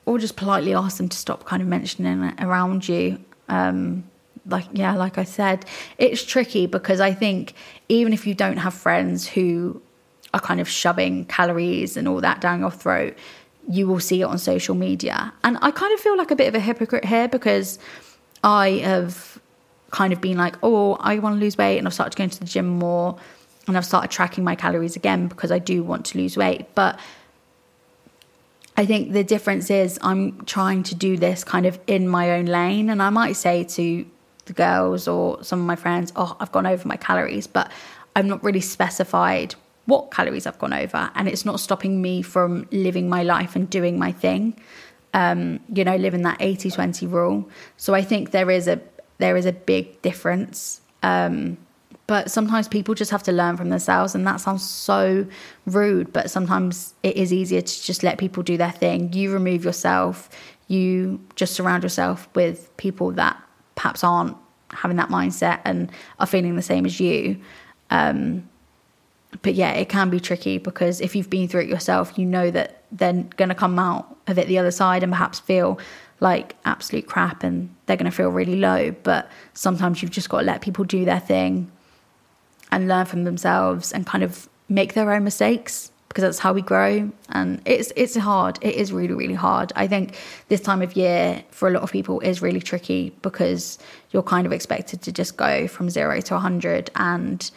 or 0.05 0.19
just 0.19 0.35
politely 0.35 0.73
ask 0.73 0.97
them 0.97 1.09
to 1.09 1.17
stop 1.17 1.45
kind 1.45 1.61
of 1.61 1.67
mentioning 1.67 2.23
it 2.23 2.43
around 2.43 2.87
you. 2.87 3.19
Um, 3.49 4.03
like, 4.45 4.65
yeah, 4.73 4.95
like 4.95 5.17
I 5.17 5.23
said, 5.23 5.65
it's 5.97 6.23
tricky 6.23 6.65
because 6.65 6.99
I 6.99 7.13
think 7.13 7.53
even 7.87 8.11
if 8.13 8.27
you 8.27 8.33
don't 8.33 8.57
have 8.57 8.73
friends 8.73 9.27
who 9.27 9.81
are 10.33 10.39
kind 10.39 10.59
of 10.59 10.67
shoving 10.67 11.25
calories 11.25 11.95
and 11.95 12.07
all 12.07 12.19
that 12.21 12.41
down 12.41 12.59
your 12.59 12.71
throat, 12.71 13.15
you 13.69 13.87
will 13.87 13.99
see 13.99 14.21
it 14.21 14.25
on 14.25 14.37
social 14.37 14.75
media. 14.75 15.33
And 15.43 15.57
I 15.61 15.71
kind 15.71 15.93
of 15.93 15.99
feel 15.99 16.17
like 16.17 16.31
a 16.31 16.35
bit 16.35 16.47
of 16.47 16.55
a 16.55 16.59
hypocrite 16.59 17.05
here 17.05 17.27
because 17.27 17.79
I 18.43 18.71
have 18.83 19.39
kind 19.91 20.11
of 20.11 20.19
been 20.19 20.37
like, 20.37 20.55
oh, 20.63 20.95
I 20.99 21.19
want 21.19 21.35
to 21.35 21.39
lose 21.39 21.57
weight, 21.57 21.77
and 21.77 21.87
I've 21.87 21.93
started 21.93 22.17
going 22.17 22.31
to 22.31 22.39
the 22.39 22.45
gym 22.45 22.67
more, 22.67 23.17
and 23.67 23.77
I've 23.77 23.85
started 23.85 24.11
tracking 24.11 24.43
my 24.43 24.55
calories 24.55 24.95
again 24.95 25.27
because 25.27 25.51
I 25.51 25.59
do 25.59 25.83
want 25.83 26.05
to 26.07 26.17
lose 26.17 26.35
weight. 26.35 26.65
But 26.75 26.99
I 28.75 28.85
think 28.85 29.13
the 29.13 29.23
difference 29.23 29.69
is 29.69 29.99
I'm 30.01 30.45
trying 30.45 30.83
to 30.83 30.95
do 30.95 31.17
this 31.17 31.43
kind 31.43 31.65
of 31.65 31.79
in 31.87 32.07
my 32.07 32.31
own 32.31 32.45
lane, 32.45 32.89
and 32.89 33.01
I 33.01 33.09
might 33.09 33.33
say 33.33 33.63
to 33.63 34.05
the 34.45 34.53
girls 34.53 35.07
or 35.07 35.43
some 35.43 35.59
of 35.59 35.65
my 35.65 35.75
friends, 35.75 36.11
oh, 36.15 36.35
I've 36.39 36.51
gone 36.51 36.65
over 36.65 36.87
my 36.87 36.97
calories, 36.97 37.47
but 37.47 37.71
I'm 38.15 38.27
not 38.27 38.43
really 38.43 38.61
specified 38.61 39.55
what 39.85 40.11
calories 40.11 40.47
I've 40.47 40.59
gone 40.59 40.73
over, 40.73 41.11
and 41.15 41.27
it's 41.27 41.45
not 41.45 41.59
stopping 41.59 42.01
me 42.01 42.21
from 42.21 42.67
living 42.71 43.09
my 43.09 43.23
life 43.23 43.55
and 43.55 43.69
doing 43.69 43.99
my 43.99 44.11
thing. 44.11 44.59
Um, 45.13 45.59
you 45.71 45.83
know, 45.83 45.95
living 45.95 46.23
that 46.23 46.39
80-20 46.39 47.11
rule. 47.11 47.47
So 47.77 47.93
I 47.93 48.01
think 48.01 48.31
there 48.31 48.49
is 48.49 48.67
a 48.67 48.81
there 49.19 49.37
is 49.37 49.45
a 49.45 49.51
big 49.51 50.01
difference. 50.01 50.81
Um, 51.03 51.57
but 52.13 52.29
sometimes 52.29 52.67
people 52.67 52.93
just 52.93 53.09
have 53.09 53.23
to 53.23 53.31
learn 53.31 53.57
from 53.57 53.69
themselves, 53.69 54.13
and 54.13 54.27
that 54.27 54.39
sounds 54.39 54.61
so 54.61 55.25
rude. 55.65 56.13
But 56.13 56.29
sometimes 56.29 56.93
it 57.01 57.17
is 57.17 57.33
easier 57.33 57.61
to 57.61 57.83
just 57.83 58.03
let 58.03 58.19
people 58.19 58.43
do 58.43 58.55
their 58.55 58.69
thing. 58.69 59.11
You 59.13 59.33
remove 59.33 59.65
yourself. 59.65 60.29
You 60.67 61.19
just 61.35 61.55
surround 61.55 61.81
yourself 61.81 62.29
with 62.35 62.69
people 62.77 63.09
that 63.13 63.41
perhaps 63.73 64.03
aren't 64.03 64.37
having 64.69 64.95
that 64.97 65.09
mindset 65.09 65.61
and 65.65 65.91
are 66.19 66.27
feeling 66.27 66.55
the 66.55 66.61
same 66.61 66.85
as 66.85 66.99
you. 66.99 67.35
Um, 67.89 68.47
but 69.41 69.55
yeah, 69.55 69.71
it 69.71 69.89
can 69.89 70.11
be 70.11 70.19
tricky 70.19 70.59
because 70.59 71.01
if 71.01 71.15
you've 71.15 71.31
been 71.31 71.47
through 71.47 71.61
it 71.61 71.67
yourself, 71.67 72.15
you 72.15 72.27
know 72.27 72.51
that 72.51 72.83
they're 72.91 73.25
going 73.37 73.49
to 73.49 73.55
come 73.55 73.79
out 73.79 74.15
of 74.27 74.37
it 74.37 74.47
the 74.47 74.59
other 74.59 74.69
side 74.69 75.01
and 75.01 75.11
perhaps 75.11 75.39
feel 75.39 75.79
like 76.19 76.55
absolute 76.63 77.07
crap 77.07 77.41
and 77.43 77.75
they're 77.87 77.97
going 77.97 78.05
to 78.05 78.15
feel 78.15 78.29
really 78.29 78.57
low. 78.57 78.91
But 79.01 79.31
sometimes 79.55 80.03
you've 80.03 80.11
just 80.11 80.29
got 80.29 80.41
to 80.41 80.45
let 80.45 80.61
people 80.61 80.85
do 80.85 81.05
their 81.05 81.19
thing 81.19 81.71
and 82.73 82.87
learn 82.87 83.05
from 83.05 83.23
themselves 83.23 83.91
and 83.91 84.07
kind 84.07 84.23
of 84.23 84.49
make 84.67 84.95
their 84.95 85.11
own 85.13 85.23
mistakes 85.23 85.91
because 86.07 86.23
that's 86.23 86.39
how 86.39 86.53
we 86.53 86.61
grow. 86.61 87.11
And 87.29 87.61
it's 87.65 87.93
it's 87.95 88.15
hard. 88.15 88.57
It 88.61 88.73
is 88.75 88.91
really 88.91 89.13
really 89.13 89.35
hard. 89.35 89.71
I 89.75 89.87
think 89.87 90.15
this 90.49 90.59
time 90.59 90.81
of 90.81 90.95
year 90.95 91.43
for 91.51 91.67
a 91.67 91.71
lot 91.71 91.83
of 91.83 91.91
people 91.91 92.19
is 92.21 92.41
really 92.41 92.59
tricky 92.59 93.15
because 93.21 93.77
you're 94.09 94.23
kind 94.23 94.47
of 94.47 94.51
expected 94.51 95.03
to 95.03 95.11
just 95.11 95.37
go 95.37 95.67
from 95.67 95.91
0 95.91 96.19
to 96.21 96.33
100 96.33 96.89
and 96.95 97.51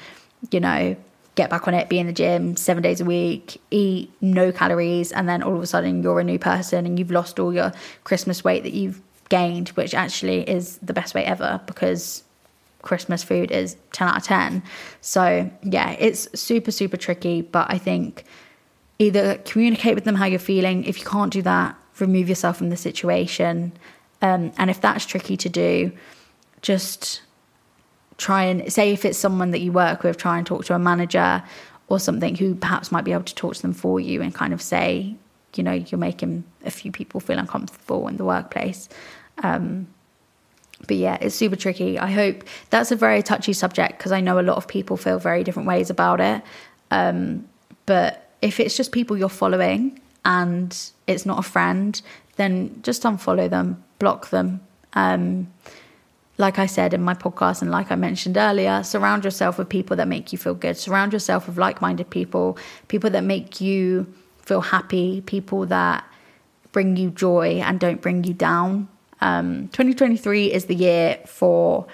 you 0.51 0.61
know 0.61 0.95
get 1.35 1.49
back 1.51 1.67
on 1.67 1.75
it, 1.75 1.89
be 1.89 1.99
in 1.99 2.07
the 2.07 2.13
gym 2.13 2.57
seven 2.57 2.83
days 2.83 3.01
a 3.01 3.05
week, 3.05 3.61
eat 3.71 4.11
no 4.21 4.53
calories, 4.53 5.13
and 5.13 5.29
then 5.29 5.43
all 5.43 5.57
of 5.57 5.63
a 5.63 5.67
sudden 5.67 6.03
you're 6.03 6.21
a 6.21 6.25
new 6.25 6.39
person 6.39 6.85
and 6.87 6.99
you've 6.99 7.11
lost 7.11 7.39
all 7.39 7.53
your 7.55 7.73
Christmas 8.05 8.45
weight 8.45 8.63
that 8.65 8.73
you've 8.73 9.01
gained, 9.31 9.71
which 9.71 9.95
actually 9.95 10.49
is 10.49 10.79
the 10.79 10.93
best 10.93 11.15
way 11.15 11.25
ever 11.25 11.61
because 11.67 12.23
Christmas 12.87 13.23
food 13.23 13.51
is 13.51 13.77
10 13.93 14.09
out 14.09 14.17
of 14.19 14.23
10. 14.23 14.63
So, 15.01 15.51
yeah, 15.63 15.91
it's 15.99 16.29
super, 16.39 16.71
super 16.71 16.97
tricky. 16.97 17.43
But 17.43 17.67
I 17.69 17.79
think 17.79 18.25
either 18.99 19.39
communicate 19.39 19.95
with 19.97 20.05
them 20.05 20.15
how 20.15 20.25
you're 20.25 20.39
feeling. 20.39 20.85
If 20.85 21.01
you 21.01 21.05
can't 21.05 21.33
do 21.33 21.43
that, 21.43 21.77
remove 21.99 22.29
yourself 22.29 22.57
from 22.59 22.71
the 22.71 22.77
situation. 22.77 23.73
Um, 24.23 24.53
and 24.57 24.71
if 24.71 24.81
that's 24.81 25.05
tricky 25.05 25.37
to 25.37 25.49
do, 25.49 25.93
just 26.63 27.23
try 28.19 28.45
and 28.45 28.73
say 28.73 28.93
if 28.93 29.05
it's 29.05 29.19
someone 29.19 29.51
that 29.51 29.61
you 29.61 29.73
work 29.73 30.03
with, 30.03 30.17
try 30.17 30.39
and 30.39 30.47
talk 30.47 30.65
to 30.67 30.75
a 30.75 30.79
manager 30.79 31.43
or 31.89 31.99
something 31.99 32.37
who 32.37 32.55
perhaps 32.55 32.91
might 32.91 33.05
be 33.05 33.13
able 33.13 33.25
to 33.25 33.35
talk 33.35 33.57
to 33.57 33.63
them 33.63 33.73
for 33.73 34.01
you 34.01 34.23
and 34.23 34.35
kind 34.35 34.53
of 34.53 34.63
say, 34.63 35.15
you 35.55 35.63
know, 35.65 35.73
you're 35.73 35.99
making 35.99 36.45
a 36.65 36.71
few 36.71 36.93
people 36.93 37.21
feel 37.21 37.39
uncomfortable 37.39 38.07
in 38.09 38.17
the 38.17 38.25
workplace. 38.25 38.89
Um, 39.43 39.89
but 40.87 40.97
yeah, 40.97 41.17
it's 41.21 41.35
super 41.35 41.57
tricky. 41.57 41.99
I 41.99 42.11
hope 42.11 42.45
that's 42.71 42.91
a 42.91 42.97
very 42.97 43.23
touchy 43.23 43.53
subject 43.53 43.99
because 43.99 44.13
I 44.13 44.21
know 44.21 44.39
a 44.39 44.43
lot 44.43 44.57
of 44.57 44.69
people 44.69 44.97
feel 44.97 45.19
very 45.19 45.43
different 45.43 45.69
ways 45.69 45.91
about 45.91 46.21
it. 46.21 46.43
Um, 46.91 47.49
but 47.87 48.31
if 48.43 48.61
it's 48.61 48.77
just 48.77 48.93
people 48.93 49.17
you're 49.17 49.29
following 49.29 50.01
and 50.25 50.77
it's 51.07 51.25
not 51.25 51.39
a 51.39 51.43
friend, 51.43 52.01
then 52.37 52.79
just 52.83 53.03
unfollow 53.03 53.49
them, 53.49 53.83
block 53.99 54.31
them. 54.31 54.61
Um, 54.93 55.53
like 56.39 56.59
I 56.59 56.67
said 56.67 56.93
in 56.93 57.01
my 57.01 57.15
podcast 57.15 57.63
and 57.63 57.71
like 57.71 57.91
I 57.91 57.95
mentioned 57.95 58.37
earlier, 58.37 58.83
surround 58.83 59.25
yourself 59.25 59.57
with 59.57 59.69
people 59.69 59.97
that 59.97 60.09
make 60.09 60.33
you 60.33 60.39
feel 60.39 60.55
good. 60.55 60.77
Surround 60.77 61.13
yourself 61.13 61.47
with 61.47 61.57
like 61.57 61.81
minded 61.81 62.11
people, 62.11 62.59
people 62.89 63.09
that 63.11 63.25
make 63.25 63.61
you 63.61 64.13
feel 64.43 64.61
happy, 64.61 65.23
people 65.23 65.65
that 65.67 66.05
bring 66.73 66.97
you 66.97 67.11
joy 67.11 67.63
and 67.65 67.81
don't 67.81 68.03
bring 68.03 68.25
you 68.25 68.35
down. 68.35 68.89
Um, 69.21 69.69
2023 69.69 70.53
is 70.53 70.67
the 70.67 70.75
year 70.75 71.19
for 71.27 71.87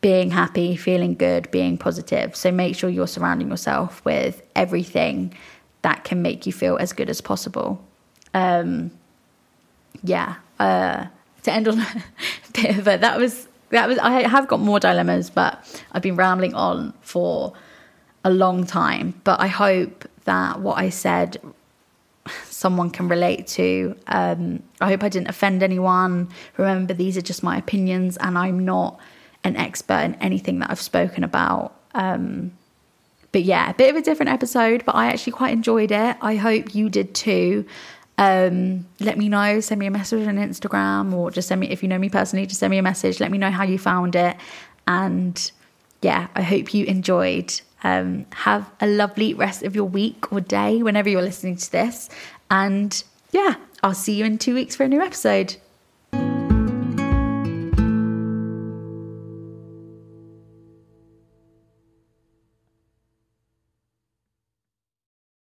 being 0.00 0.30
happy, 0.30 0.76
feeling 0.76 1.14
good, 1.14 1.50
being 1.50 1.78
positive. 1.78 2.36
So 2.36 2.52
make 2.52 2.76
sure 2.76 2.90
you're 2.90 3.06
surrounding 3.06 3.48
yourself 3.48 4.04
with 4.04 4.42
everything 4.54 5.34
that 5.82 6.04
can 6.04 6.20
make 6.20 6.46
you 6.46 6.52
feel 6.52 6.76
as 6.76 6.92
good 6.92 7.08
as 7.08 7.20
possible. 7.20 7.82
Um, 8.34 8.90
yeah. 10.02 10.36
Uh, 10.58 11.06
to 11.44 11.52
end 11.52 11.68
on 11.68 11.80
a 11.80 12.02
bit 12.52 12.78
of 12.78 12.88
a, 12.88 12.98
that 12.98 13.18
was 13.18 13.48
that 13.70 13.88
was 13.88 13.98
I 13.98 14.28
have 14.28 14.48
got 14.48 14.60
more 14.60 14.80
dilemmas, 14.80 15.30
but 15.30 15.82
I've 15.92 16.02
been 16.02 16.16
rambling 16.16 16.54
on 16.54 16.92
for 17.00 17.52
a 18.24 18.30
long 18.30 18.66
time. 18.66 19.20
But 19.24 19.40
I 19.40 19.46
hope 19.46 20.08
that 20.24 20.60
what 20.60 20.78
I 20.78 20.90
said 20.90 21.38
someone 22.54 22.90
can 22.90 23.08
relate 23.08 23.46
to. 23.48 23.96
Um, 24.06 24.62
I 24.80 24.88
hope 24.88 25.02
I 25.02 25.08
didn't 25.08 25.28
offend 25.28 25.62
anyone. 25.62 26.28
Remember, 26.56 26.94
these 26.94 27.16
are 27.16 27.22
just 27.22 27.42
my 27.42 27.56
opinions, 27.58 28.16
and 28.18 28.38
I'm 28.38 28.64
not 28.64 29.00
an 29.42 29.56
expert 29.56 30.00
in 30.00 30.14
anything 30.16 30.60
that 30.60 30.70
I've 30.70 30.80
spoken 30.80 31.24
about. 31.24 31.74
Um, 31.94 32.52
but 33.32 33.42
yeah, 33.42 33.70
a 33.70 33.74
bit 33.74 33.90
of 33.90 33.96
a 33.96 34.02
different 34.02 34.30
episode, 34.30 34.84
but 34.84 34.94
I 34.94 35.06
actually 35.06 35.32
quite 35.32 35.52
enjoyed 35.52 35.90
it. 35.90 36.16
I 36.20 36.36
hope 36.36 36.74
you 36.74 36.88
did 36.88 37.14
too. 37.14 37.66
Um, 38.16 38.86
let 39.00 39.18
me 39.18 39.28
know, 39.28 39.58
send 39.58 39.80
me 39.80 39.86
a 39.86 39.90
message 39.90 40.26
on 40.28 40.36
Instagram 40.36 41.12
or 41.12 41.32
just 41.32 41.48
send 41.48 41.60
me, 41.60 41.68
if 41.68 41.82
you 41.82 41.88
know 41.88 41.98
me 41.98 42.08
personally, 42.08 42.46
just 42.46 42.60
send 42.60 42.70
me 42.70 42.78
a 42.78 42.82
message. 42.82 43.18
Let 43.18 43.32
me 43.32 43.38
know 43.38 43.50
how 43.50 43.64
you 43.64 43.76
found 43.76 44.14
it. 44.14 44.36
And 44.86 45.50
yeah, 46.00 46.28
I 46.36 46.42
hope 46.42 46.72
you 46.72 46.84
enjoyed. 46.84 47.60
Um, 47.82 48.24
have 48.32 48.70
a 48.80 48.86
lovely 48.86 49.34
rest 49.34 49.62
of 49.62 49.74
your 49.74 49.84
week 49.84 50.32
or 50.32 50.40
day 50.40 50.82
whenever 50.82 51.08
you're 51.08 51.20
listening 51.20 51.56
to 51.56 51.72
this. 51.72 52.08
And 52.54 53.02
yeah, 53.32 53.56
I'll 53.82 53.94
see 53.94 54.14
you 54.14 54.24
in 54.24 54.38
two 54.38 54.54
weeks 54.54 54.76
for 54.76 54.84
a 54.84 54.88
new 54.88 55.00
episode. 55.00 55.56